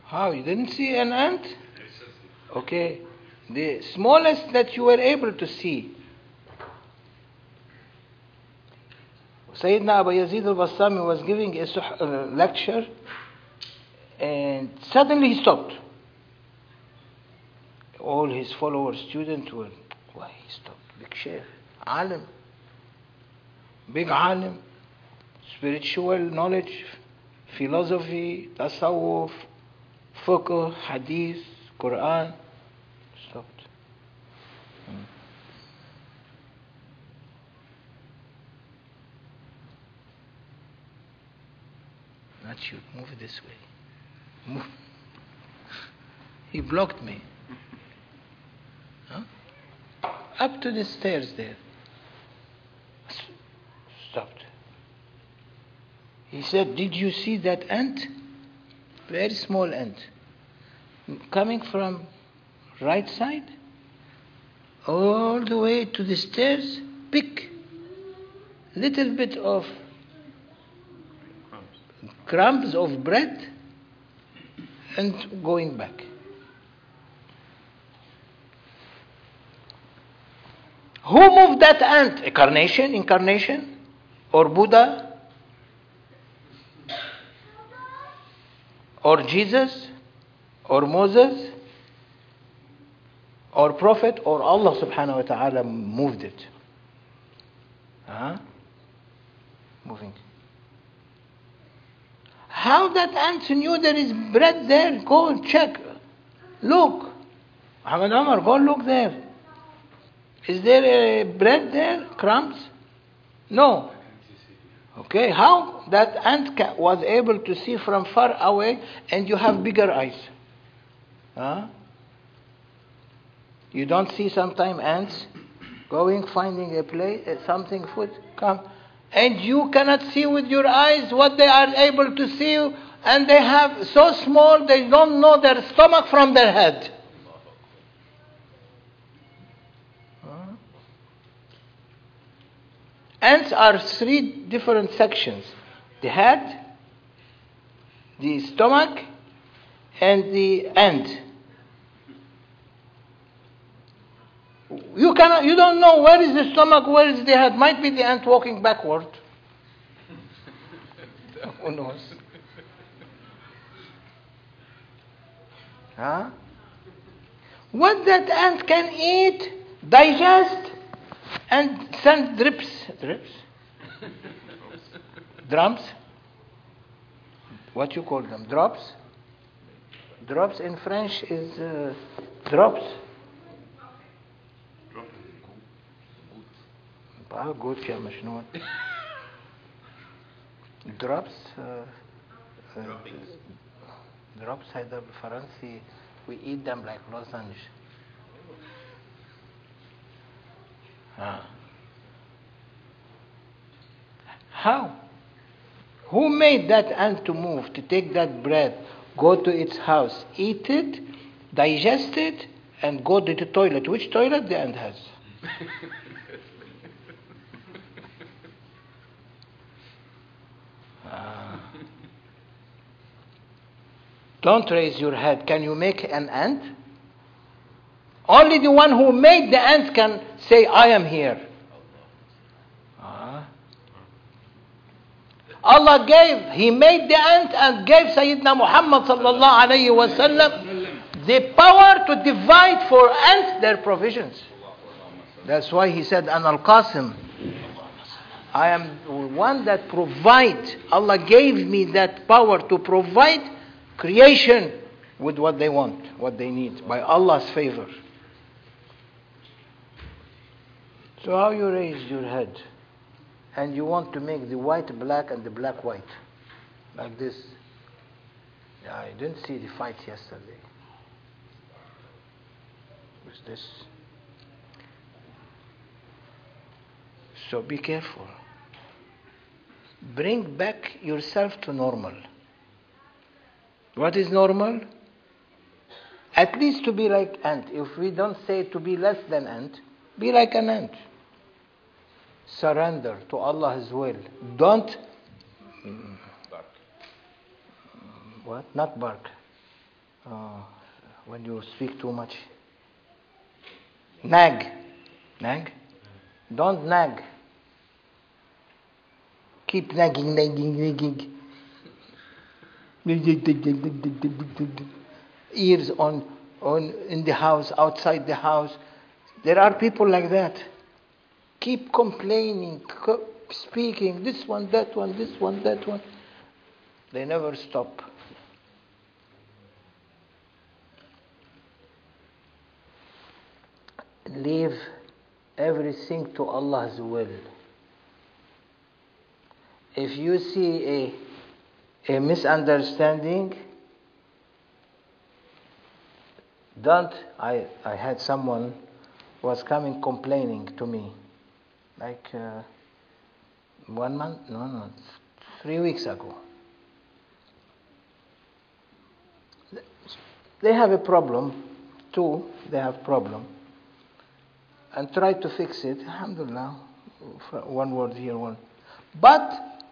How? 0.04 0.30
You 0.32 0.42
didn't 0.42 0.70
see 0.70 0.96
an 0.96 1.12
ant? 1.12 1.46
Okay. 2.54 3.00
The 3.50 3.82
smallest 3.94 4.52
that 4.52 4.76
you 4.76 4.84
were 4.84 5.00
able 5.00 5.32
to 5.32 5.46
see. 5.46 5.94
Sayyidina 9.56 10.00
Abu 10.00 10.10
Yazid 10.10 10.44
al-Bastami 10.46 11.04
was 11.06 11.22
giving 11.22 11.56
a 11.56 11.64
uh, 11.64 12.26
lecture 12.32 12.86
and 14.18 14.70
suddenly 14.92 15.34
he 15.34 15.42
stopped. 15.42 15.74
All 18.00 18.28
his 18.28 18.52
followers, 18.54 18.98
students 19.08 19.52
were, 19.52 19.70
why 20.12 20.30
he 20.36 20.50
stopped? 20.50 20.80
Big 20.98 21.14
sheikh, 21.14 21.42
alim, 21.86 22.26
big 23.92 24.08
alim, 24.08 24.58
spiritual 25.56 26.18
knowledge, 26.18 26.84
philosophy, 27.56 28.48
tasawwuf, 28.58 29.30
fiqh, 30.26 30.74
hadith, 30.74 31.44
Quran, 31.78 32.34
stopped. 33.28 33.68
Hmm. 34.86 35.02
Not 42.46 42.56
you, 42.70 42.78
move 42.94 43.08
this 43.18 43.40
way. 43.42 44.52
Move. 44.54 44.64
He 46.52 46.60
blocked 46.60 47.02
me. 47.02 47.20
Huh? 49.08 49.22
Up 50.38 50.60
to 50.62 50.70
the 50.70 50.84
stairs 50.84 51.32
there. 51.36 51.56
S- 53.08 53.16
Stopped. 54.10 54.44
He 56.34 56.42
said, 56.42 56.74
Did 56.74 56.96
you 56.96 57.12
see 57.12 57.36
that 57.36 57.62
ant? 57.70 58.08
Very 59.08 59.34
small 59.34 59.72
ant. 59.72 59.96
Coming 61.30 61.60
from 61.60 62.08
right 62.80 63.08
side 63.08 63.48
all 64.88 65.44
the 65.44 65.56
way 65.56 65.84
to 65.84 66.02
the 66.02 66.16
stairs, 66.16 66.80
pick 67.12 67.50
little 68.74 69.14
bit 69.14 69.36
of 69.36 69.64
Crumbs. 72.26 72.74
of 72.74 73.04
bread 73.04 73.46
and 74.96 75.40
going 75.44 75.76
back. 75.76 76.02
Who 81.04 81.20
moved 81.30 81.60
that 81.60 81.80
ant? 81.80 82.24
Incarnation? 82.24 82.92
incarnation? 82.92 83.78
Or 84.32 84.48
Buddha? 84.48 85.13
Or 89.04 89.22
Jesus? 89.22 89.88
Or 90.64 90.80
Moses? 90.82 91.50
Or 93.52 93.74
Prophet? 93.74 94.18
Or 94.24 94.42
Allah 94.42 94.80
subhanahu 94.80 95.16
wa 95.16 95.22
ta'ala 95.22 95.62
moved 95.62 96.24
it? 96.24 96.46
Huh? 98.06 98.38
Moving. 99.84 100.12
How 102.48 102.88
that 102.94 103.10
ant 103.14 103.50
knew 103.50 103.78
there 103.78 103.94
is 103.94 104.12
bread 104.32 104.68
there? 104.68 105.02
Go 105.04 105.28
and 105.28 105.44
check. 105.44 105.78
Look. 106.62 107.10
Muhammad 107.84 108.12
Omar, 108.12 108.40
go 108.40 108.56
look 108.56 108.86
there. 108.86 109.22
Is 110.46 110.62
there 110.62 110.84
a 110.84 111.24
bread 111.24 111.72
there? 111.72 112.06
Crumbs? 112.16 112.56
No. 113.50 113.90
Okay, 114.96 115.30
how 115.30 115.84
that 115.90 116.14
ant 116.24 116.58
was 116.78 117.02
able 117.02 117.40
to 117.40 117.54
see 117.64 117.76
from 117.78 118.04
far 118.14 118.36
away 118.40 118.80
and 119.10 119.28
you 119.28 119.36
have 119.36 119.62
bigger 119.64 119.90
eyes? 119.90 120.16
Huh? 121.34 121.66
You 123.72 123.86
don't 123.86 124.10
see 124.12 124.28
sometimes 124.28 124.80
ants 124.80 125.26
going, 125.90 126.26
finding 126.28 126.78
a 126.78 126.84
place, 126.84 127.26
uh, 127.26 127.44
something 127.44 127.84
food, 127.94 128.10
come. 128.36 128.60
And 129.12 129.40
you 129.40 129.68
cannot 129.70 130.00
see 130.12 130.26
with 130.26 130.46
your 130.46 130.66
eyes 130.66 131.12
what 131.12 131.36
they 131.36 131.46
are 131.46 131.74
able 131.74 132.14
to 132.14 132.28
see, 132.36 132.54
and 133.04 133.28
they 133.28 133.42
have 133.42 133.86
so 133.88 134.12
small 134.12 134.64
they 134.64 134.88
don't 134.88 135.20
know 135.20 135.40
their 135.40 135.60
stomach 135.72 136.06
from 136.06 136.34
their 136.34 136.52
head. 136.52 136.93
Ants 143.24 143.52
are 143.54 143.78
three 143.78 144.20
different 144.50 144.92
sections 144.92 145.46
the 146.02 146.10
head, 146.10 146.60
the 148.20 148.38
stomach, 148.40 149.02
and 149.98 150.24
the 150.24 150.68
end. 150.76 151.22
You 154.94 155.14
cannot, 155.14 155.44
you 155.44 155.56
don't 155.56 155.80
know 155.80 156.02
where 156.02 156.20
is 156.20 156.34
the 156.34 156.52
stomach, 156.52 156.86
where 156.86 157.08
is 157.08 157.24
the 157.24 157.32
head. 157.32 157.56
Might 157.56 157.80
be 157.80 157.88
the 157.88 158.04
ant 158.04 158.26
walking 158.26 158.60
backward. 158.60 159.06
Who 161.62 161.70
knows? 161.70 162.14
Huh? 165.96 166.28
What 167.72 168.04
that 168.04 168.28
ant 168.28 168.66
can 168.66 168.92
eat, 168.92 169.50
digest, 169.88 170.73
and 171.49 171.95
send 172.03 172.37
drips, 172.37 172.67
drips, 173.01 173.29
drums. 175.49 175.81
What 177.73 177.95
you 177.95 178.03
call 178.03 178.21
them? 178.21 178.45
Drops. 178.49 178.79
Drops 180.27 180.59
in 180.59 180.77
French 180.77 181.23
is 181.23 181.59
uh, 181.59 181.93
drops. 182.49 182.83
آه 187.31 187.51
جود 187.53 187.77
يا 187.77 187.99
مجنون 187.99 188.43
drops 190.99 191.35
uh, 191.57 191.85
uh, 192.77 192.81
drops 194.41 194.75
هذا 194.75 194.99
بالفرنسي 194.99 195.81
we 196.27 196.33
eat 196.43 196.65
them 196.65 196.83
like 196.85 197.01
lozenge 197.13 197.69
How 204.50 204.96
who 206.06 206.28
made 206.28 206.68
that 206.68 206.86
ant 206.92 207.24
to 207.24 207.34
move 207.34 207.72
to 207.72 207.82
take 207.82 208.12
that 208.14 208.42
bread 208.42 208.74
go 209.16 209.36
to 209.36 209.50
its 209.50 209.76
house 209.78 210.24
eat 210.36 210.68
it 210.68 211.00
digest 211.54 212.16
it 212.16 212.46
and 212.84 213.04
go 213.04 213.20
to 213.20 213.34
the 213.34 213.46
toilet 213.46 213.88
which 213.88 214.10
toilet 214.10 214.48
the 214.48 214.58
ant 214.58 214.76
has. 214.76 214.94
Don't 224.42 224.70
raise 224.70 225.00
your 225.00 225.14
head. 225.14 225.46
Can 225.46 225.62
you 225.62 225.74
make 225.74 226.04
an 226.04 226.28
ant? 226.28 226.62
Only 228.28 228.58
the 228.58 228.70
one 228.70 228.90
who 228.90 229.12
made 229.12 229.52
the 229.52 229.60
ant 229.60 229.94
can 229.94 230.20
say, 230.48 230.64
I 230.66 230.88
am 230.88 231.04
here. 231.04 231.40
Ah. 232.98 233.46
Allah 235.62 236.04
gave, 236.06 236.52
He 236.52 236.70
made 236.70 237.10
the 237.10 237.18
ant 237.20 237.52
and 237.52 237.86
gave 237.86 238.06
Sayyidina 238.16 238.56
Muhammad 238.56 239.02
sallallahu 239.04 239.66
alayhi 239.66 239.90
wasallam 239.90 241.26
the 241.26 241.52
power 241.54 242.06
to 242.06 242.22
divide 242.24 242.88
for 242.88 243.10
ants 243.10 243.60
their 243.60 243.76
provisions. 243.78 244.42
That's 245.46 245.70
why 245.70 245.90
He 245.90 246.02
said, 246.02 246.24
An 246.28 246.44
al 246.44 246.58
Qasim. 246.58 247.14
I 248.54 248.68
am 248.68 249.34
one 249.34 249.64
that 249.66 249.88
provides. 249.88 250.76
Allah 250.92 251.18
gave 251.18 251.56
me 251.56 251.86
that 251.92 252.26
power 252.26 252.66
to 252.68 252.78
provide 252.78 253.40
creation 253.98 254.80
with 255.18 255.38
what 255.38 255.58
they 255.58 255.68
want, 255.68 256.06
what 256.18 256.38
they 256.38 256.50
need, 256.50 256.86
by 256.86 257.00
Allah's 257.00 257.48
favor. 257.50 257.86
So 261.24 261.30
how 261.38 261.50
you 261.52 261.70
raise 261.70 262.10
your 262.10 262.22
head 262.22 262.54
and 263.56 263.74
you 263.74 263.86
want 263.86 264.12
to 264.12 264.20
make 264.20 264.48
the 264.50 264.58
white 264.58 264.98
black 264.98 265.30
and 265.30 265.42
the 265.42 265.50
black 265.50 265.82
white, 265.82 266.02
like 266.96 267.18
this. 267.18 267.34
I 268.90 269.12
didn't 269.18 269.38
see 269.46 269.56
the 269.56 269.68
fight 269.78 269.96
yesterday. 270.06 270.58
What's 273.24 273.40
this? 273.46 273.66
So 277.50 277.62
be 277.62 277.78
careful. 277.78 278.28
Bring 280.14 280.58
back 280.58 280.98
yourself 281.02 281.58
to 281.62 281.72
normal. 281.72 282.12
What 283.94 284.16
is 284.16 284.28
normal? 284.28 284.80
At 286.36 286.58
least 286.58 286.84
to 286.84 286.92
be 286.92 287.08
like 287.08 287.38
ant. 287.44 287.68
If 287.70 287.96
we 287.96 288.10
don't 288.10 288.36
say 288.46 288.64
to 288.64 288.78
be 288.78 288.98
less 288.98 289.18
than 289.30 289.46
ant, 289.46 289.80
be 290.18 290.30
like 290.30 290.54
an 290.54 290.68
ant. 290.68 290.92
Surrender 292.60 293.18
to 293.30 293.36
Allah's 293.36 293.90
will. 293.90 294.16
Don't 294.56 294.96
bark. 296.50 296.64
what? 298.44 298.64
Not 298.74 298.98
bark. 299.00 299.28
Uh, 300.26 300.60
when 301.26 301.44
you 301.44 301.62
speak 301.74 302.00
too 302.00 302.12
much. 302.12 302.32
Nag. 304.22 304.66
Nag? 305.40 305.72
Don't 306.54 306.86
nag. 306.86 307.22
Keep 309.66 309.92
nagging, 309.94 310.34
nagging, 310.34 310.78
nagging. 310.78 311.30
Ears 315.54 315.90
on, 315.98 316.24
on 316.62 316.94
in 317.08 317.24
the 317.24 317.34
house, 317.34 317.72
outside 317.76 318.26
the 318.26 318.34
house. 318.34 318.70
There 319.44 319.58
are 319.58 319.74
people 319.74 320.08
like 320.08 320.30
that. 320.30 320.56
Keep 321.64 321.94
complaining, 321.94 322.82
co- 322.86 323.24
speaking, 323.50 324.22
this 324.22 324.46
one, 324.46 324.70
that 324.70 324.94
one, 324.94 325.16
this 325.16 325.30
one, 325.40 325.62
that 325.62 325.86
one. 325.88 326.02
They 327.10 327.24
never 327.24 327.56
stop. 327.56 328.02
Leave 334.28 334.78
everything 335.56 336.34
to 336.34 336.44
Allah's 336.44 337.00
will. 337.00 337.32
If 339.96 340.18
you 340.18 340.38
see 340.38 341.14
a, 342.08 342.14
a 342.14 342.20
misunderstanding, 342.20 343.56
don't. 346.82 347.14
I, 347.38 347.68
I 347.86 347.96
had 347.96 348.20
someone 348.20 348.74
was 349.40 349.62
coming 349.62 350.02
complaining 350.02 350.66
to 350.76 350.84
me, 350.84 351.10
like 351.98 352.28
uh, 352.34 352.62
one 353.86 354.16
month, 354.16 354.48
no, 354.48 354.66
no, 354.66 354.90
three 355.62 355.80
weeks 355.80 356.06
ago. 356.06 356.34
They 360.60 360.72
have 360.72 360.90
a 360.92 360.98
problem, 360.98 361.62
too, 362.12 362.44
they 362.70 362.78
have 362.78 363.04
problem 363.04 363.46
and 364.94 365.12
try 365.12 365.32
to 365.32 365.48
fix 365.50 365.84
it. 365.84 365.98
Alhamdulillah, 366.00 366.76
one 367.64 367.94
word 367.94 368.14
here, 368.14 368.38
one. 368.38 368.56
But 369.20 369.82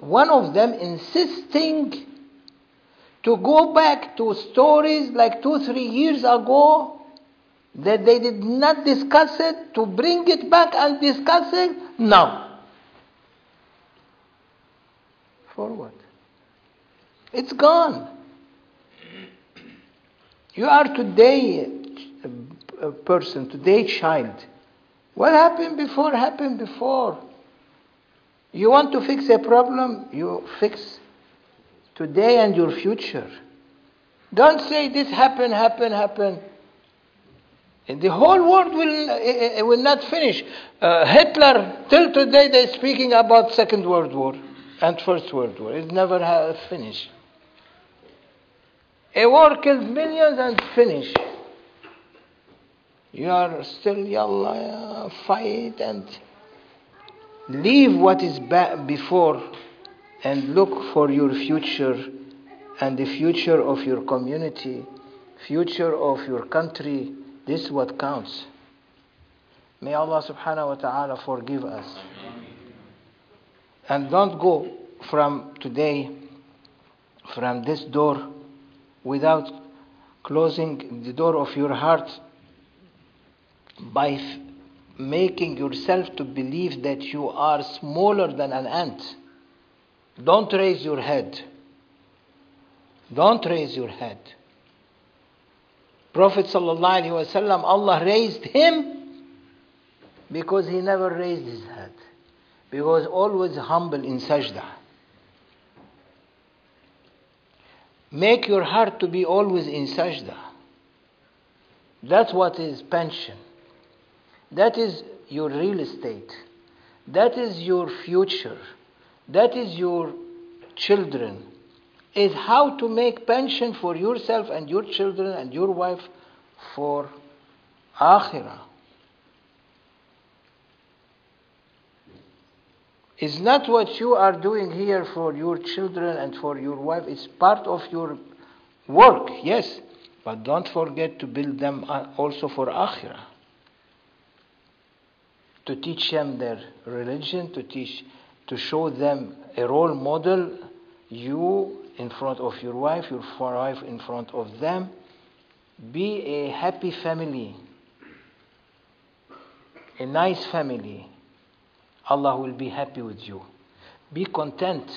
one 0.00 0.30
of 0.30 0.54
them 0.54 0.72
insisting 0.72 2.06
to 3.22 3.36
go 3.36 3.72
back 3.74 4.16
to 4.16 4.34
stories 4.34 5.10
like 5.10 5.42
two, 5.42 5.64
three 5.64 5.86
years 5.86 6.20
ago 6.20 6.99
that 7.74 8.04
they 8.04 8.18
did 8.18 8.42
not 8.42 8.84
discuss 8.84 9.38
it, 9.38 9.74
to 9.74 9.86
bring 9.86 10.26
it 10.28 10.50
back 10.50 10.74
and 10.74 11.00
discuss 11.00 11.52
it 11.52 11.76
now. 11.98 12.58
For 15.54 15.68
what? 15.68 15.94
It's 17.32 17.52
gone. 17.52 18.08
You 20.54 20.66
are 20.66 20.94
today 20.94 21.68
a 22.80 22.90
person, 22.90 23.48
today 23.48 23.86
child. 23.86 24.34
What 25.14 25.32
happened 25.32 25.76
before 25.76 26.12
happened 26.12 26.58
before. 26.58 27.22
You 28.52 28.70
want 28.70 28.90
to 28.92 29.00
fix 29.06 29.28
a 29.28 29.38
problem, 29.38 30.06
you 30.12 30.44
fix 30.58 30.98
today 31.94 32.38
and 32.38 32.56
your 32.56 32.72
future. 32.72 33.30
Don't 34.34 34.60
say 34.68 34.88
this 34.88 35.08
happened, 35.08 35.52
happened, 35.52 35.94
happened. 35.94 36.40
And 37.90 38.00
the 38.00 38.12
whole 38.12 38.48
world 38.48 38.72
will, 38.72 39.10
uh, 39.10 39.64
will 39.64 39.82
not 39.82 40.04
finish. 40.04 40.44
Uh, 40.80 41.04
Hitler, 41.06 41.86
till 41.90 42.12
today, 42.12 42.46
they're 42.46 42.72
speaking 42.74 43.12
about 43.12 43.52
Second 43.52 43.84
World 43.84 44.14
War 44.14 44.32
and 44.80 45.00
First 45.00 45.32
World 45.32 45.58
War. 45.58 45.72
It 45.72 45.90
never 45.90 46.20
has 46.24 46.56
finished. 46.68 47.10
A 49.16 49.26
war 49.26 49.56
kills 49.56 49.84
millions 49.84 50.38
and 50.38 50.62
finish. 50.76 51.12
You 53.10 53.28
are 53.28 53.64
still 53.64 53.98
yalla 53.98 55.10
fight 55.26 55.80
and 55.80 56.04
leave 57.48 57.96
what 57.96 58.22
is 58.22 58.38
before 58.86 59.42
and 60.22 60.54
look 60.54 60.94
for 60.94 61.10
your 61.10 61.34
future 61.34 61.98
and 62.80 62.96
the 62.96 63.06
future 63.18 63.60
of 63.60 63.80
your 63.80 64.02
community, 64.02 64.86
future 65.48 65.92
of 65.92 66.20
your 66.28 66.46
country. 66.46 67.14
This 67.50 67.62
is 67.62 67.72
what 67.72 67.98
counts. 67.98 68.44
May 69.80 69.94
Allah 69.94 70.22
subhanahu 70.22 70.68
wa 70.68 70.74
ta'ala 70.76 71.20
forgive 71.26 71.64
us. 71.64 71.98
And 73.88 74.08
don't 74.08 74.38
go 74.38 74.70
from 75.10 75.54
today, 75.60 76.10
from 77.34 77.64
this 77.64 77.80
door, 77.80 78.30
without 79.02 79.50
closing 80.22 81.02
the 81.02 81.12
door 81.12 81.38
of 81.38 81.56
your 81.56 81.74
heart 81.74 82.08
by 83.80 84.16
making 84.96 85.56
yourself 85.56 86.14
to 86.18 86.24
believe 86.24 86.84
that 86.84 87.02
you 87.02 87.30
are 87.30 87.64
smaller 87.80 88.32
than 88.32 88.52
an 88.52 88.68
ant. 88.68 89.02
Don't 90.22 90.52
raise 90.52 90.84
your 90.84 91.00
head. 91.00 91.40
Don't 93.12 93.44
raise 93.44 93.74
your 93.74 93.88
head. 93.88 94.20
Prophet 96.12 96.46
wasallam, 96.46 97.62
Allah 97.62 98.04
raised 98.04 98.44
him 98.44 99.24
because 100.30 100.66
he 100.66 100.80
never 100.80 101.10
raised 101.10 101.46
his 101.46 101.64
head. 101.64 101.92
Because 102.70 103.06
always 103.06 103.56
humble 103.56 104.04
in 104.04 104.20
sajda. 104.20 104.64
Make 108.12 108.48
your 108.48 108.64
heart 108.64 108.98
to 109.00 109.08
be 109.08 109.24
always 109.24 109.66
in 109.66 109.86
sajda. 109.86 110.36
That's 112.02 112.32
what 112.32 112.58
is 112.58 112.82
pension. 112.82 113.36
That 114.52 114.78
is 114.78 115.02
your 115.28 115.48
real 115.48 115.78
estate. 115.80 116.32
That 117.06 117.38
is 117.38 117.60
your 117.60 117.88
future. 118.04 118.58
That 119.28 119.56
is 119.56 119.76
your 119.76 120.12
children. 120.74 121.49
Is 122.14 122.32
how 122.34 122.76
to 122.78 122.88
make 122.88 123.26
pension 123.26 123.74
for 123.74 123.94
yourself 123.94 124.48
and 124.50 124.68
your 124.68 124.82
children 124.82 125.28
and 125.28 125.54
your 125.54 125.70
wife 125.70 126.00
for 126.74 127.08
akhirah. 128.00 128.60
Is 133.18 133.38
not 133.40 133.68
what 133.68 134.00
you 134.00 134.14
are 134.14 134.32
doing 134.32 134.72
here 134.72 135.04
for 135.14 135.36
your 135.36 135.58
children 135.58 136.16
and 136.16 136.34
for 136.36 136.58
your 136.58 136.76
wife. 136.76 137.04
It's 137.06 137.26
part 137.26 137.66
of 137.66 137.82
your 137.92 138.18
work, 138.88 139.28
yes. 139.42 139.80
But 140.24 140.42
don't 140.42 140.68
forget 140.68 141.18
to 141.20 141.26
build 141.26 141.60
them 141.60 141.84
uh, 141.88 142.06
also 142.16 142.48
for 142.48 142.66
akhirah 142.66 143.20
to 145.70 145.76
teach 145.76 146.10
them 146.10 146.38
their 146.38 146.60
religion, 146.86 147.52
to 147.52 147.62
teach, 147.62 148.04
to 148.48 148.56
show 148.56 148.90
them 148.90 149.36
a 149.56 149.66
role 149.66 149.94
model, 149.94 150.58
you 151.08 151.79
in 151.98 152.10
front 152.10 152.40
of 152.40 152.54
your 152.62 152.74
wife, 152.74 153.06
your 153.10 153.24
wife 153.38 153.82
in 153.82 153.98
front 154.00 154.32
of 154.32 154.60
them. 154.60 154.90
Be 155.92 156.20
a 156.22 156.50
happy 156.50 156.90
family, 156.90 157.56
a 159.98 160.06
nice 160.06 160.44
family. 160.46 161.06
Allah 162.08 162.36
will 162.36 162.52
be 162.52 162.68
happy 162.68 163.02
with 163.02 163.20
you. 163.26 163.42
Be 164.12 164.24
content 164.24 164.90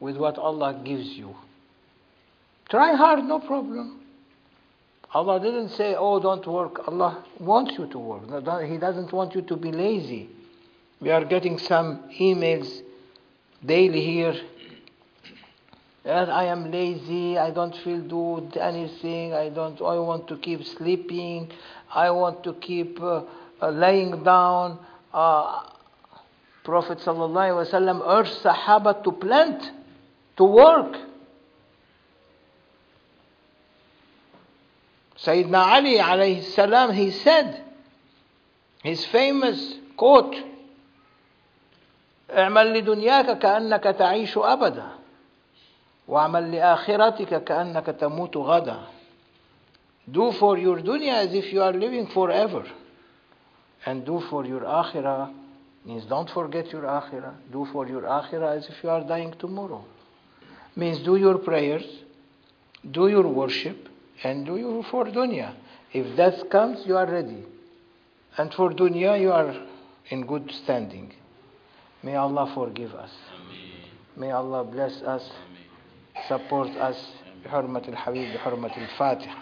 with 0.00 0.16
what 0.16 0.38
Allah 0.38 0.80
gives 0.84 1.08
you. 1.08 1.36
Try 2.68 2.94
hard, 2.96 3.24
no 3.24 3.38
problem. 3.38 4.00
Allah 5.14 5.38
didn't 5.38 5.68
say, 5.70 5.94
oh, 5.96 6.18
don't 6.20 6.46
work. 6.46 6.88
Allah 6.88 7.22
wants 7.38 7.76
you 7.78 7.86
to 7.88 7.98
work. 7.98 8.22
He 8.66 8.78
doesn't 8.78 9.12
want 9.12 9.34
you 9.34 9.42
to 9.42 9.56
be 9.56 9.70
lazy. 9.70 10.30
We 11.00 11.10
are 11.10 11.24
getting 11.24 11.58
some 11.58 12.08
emails 12.18 12.80
daily 13.64 14.02
here 14.02 14.34
that 16.03 16.29
I 16.29 16.45
am 16.45 16.71
lazy. 16.71 17.37
I 17.37 17.51
don't 17.51 17.75
feel 17.83 17.99
do 17.99 18.49
anything. 18.59 19.33
I 19.33 19.49
don't. 19.49 19.79
I 19.81 19.99
want 19.99 20.27
to 20.29 20.37
keep 20.37 20.65
sleeping. 20.65 21.51
I 21.93 22.11
want 22.11 22.43
to 22.43 22.53
keep 22.53 23.01
uh, 23.01 23.23
uh, 23.61 23.69
laying 23.69 24.23
down. 24.23 24.79
Uh, 25.13 25.63
Prophet 26.63 26.99
sallallahu 26.99 27.31
alaihi 27.31 27.71
wasallam 27.71 28.01
urged 28.05 28.43
Sahaba 28.43 29.03
to 29.03 29.11
plant, 29.11 29.71
to 30.37 30.43
work. 30.43 30.95
Sayyidina 35.17 35.65
Ali 35.65 35.97
alayhi 35.97 36.43
salam, 36.53 36.93
he 36.93 37.11
said, 37.11 37.63
his 38.83 39.05
famous 39.07 39.75
quote, 39.97 40.35
اعمل 42.29 42.73
لدنياك 42.73 43.39
كأنك 43.39 43.83
تعيش 43.83 44.37
أبدا 44.37 44.87
واعمل 46.07 46.51
لآخرتك 46.51 47.43
كأنك 47.43 47.85
تموت 47.85 48.37
غدا 48.37 48.79
Do 50.09 50.31
for 50.31 50.57
your 50.57 50.77
dunya 50.77 51.25
as 51.25 51.33
if 51.33 51.51
you 51.51 51.61
are 51.61 51.73
living 51.73 52.07
forever. 52.07 52.63
And 53.85 54.05
do 54.05 54.21
for 54.29 54.45
your 54.45 54.61
akhirah 54.61 55.33
means 55.85 56.05
don't 56.05 56.29
forget 56.29 56.71
your 56.71 56.83
akhirah. 56.83 57.33
Do 57.51 57.67
for 57.73 57.87
your 57.87 58.03
akhirah 58.03 58.57
as 58.57 58.69
if 58.69 58.81
you 58.83 58.89
are 58.89 59.03
dying 59.03 59.33
tomorrow. 59.37 59.83
Means 60.77 60.99
do 60.99 61.17
your 61.17 61.39
prayers, 61.39 61.83
do 62.89 63.09
your 63.09 63.27
worship, 63.27 63.89
and 64.23 64.45
do 64.45 64.57
your 64.57 64.83
for 64.85 65.05
dunya. 65.05 65.53
If 65.91 66.15
that 66.15 66.49
comes, 66.49 66.85
you 66.85 66.95
are 66.95 67.09
ready. 67.09 67.43
And 68.37 68.53
for 68.53 68.69
dunya, 68.71 69.19
you 69.19 69.31
are 69.31 69.55
in 70.09 70.25
good 70.25 70.51
standing. 70.51 71.13
May 72.03 72.15
Allah 72.15 72.51
forgive 72.53 72.93
us. 72.93 73.11
May 74.15 74.31
Allah 74.31 74.63
bless 74.63 75.01
us, 75.01 75.29
support 76.29 76.69
us. 76.77 76.95
بحرمة 77.45 77.83
الحبيب 77.87 78.33
بحرمة 78.33 78.71
الفاتحة 78.77 79.37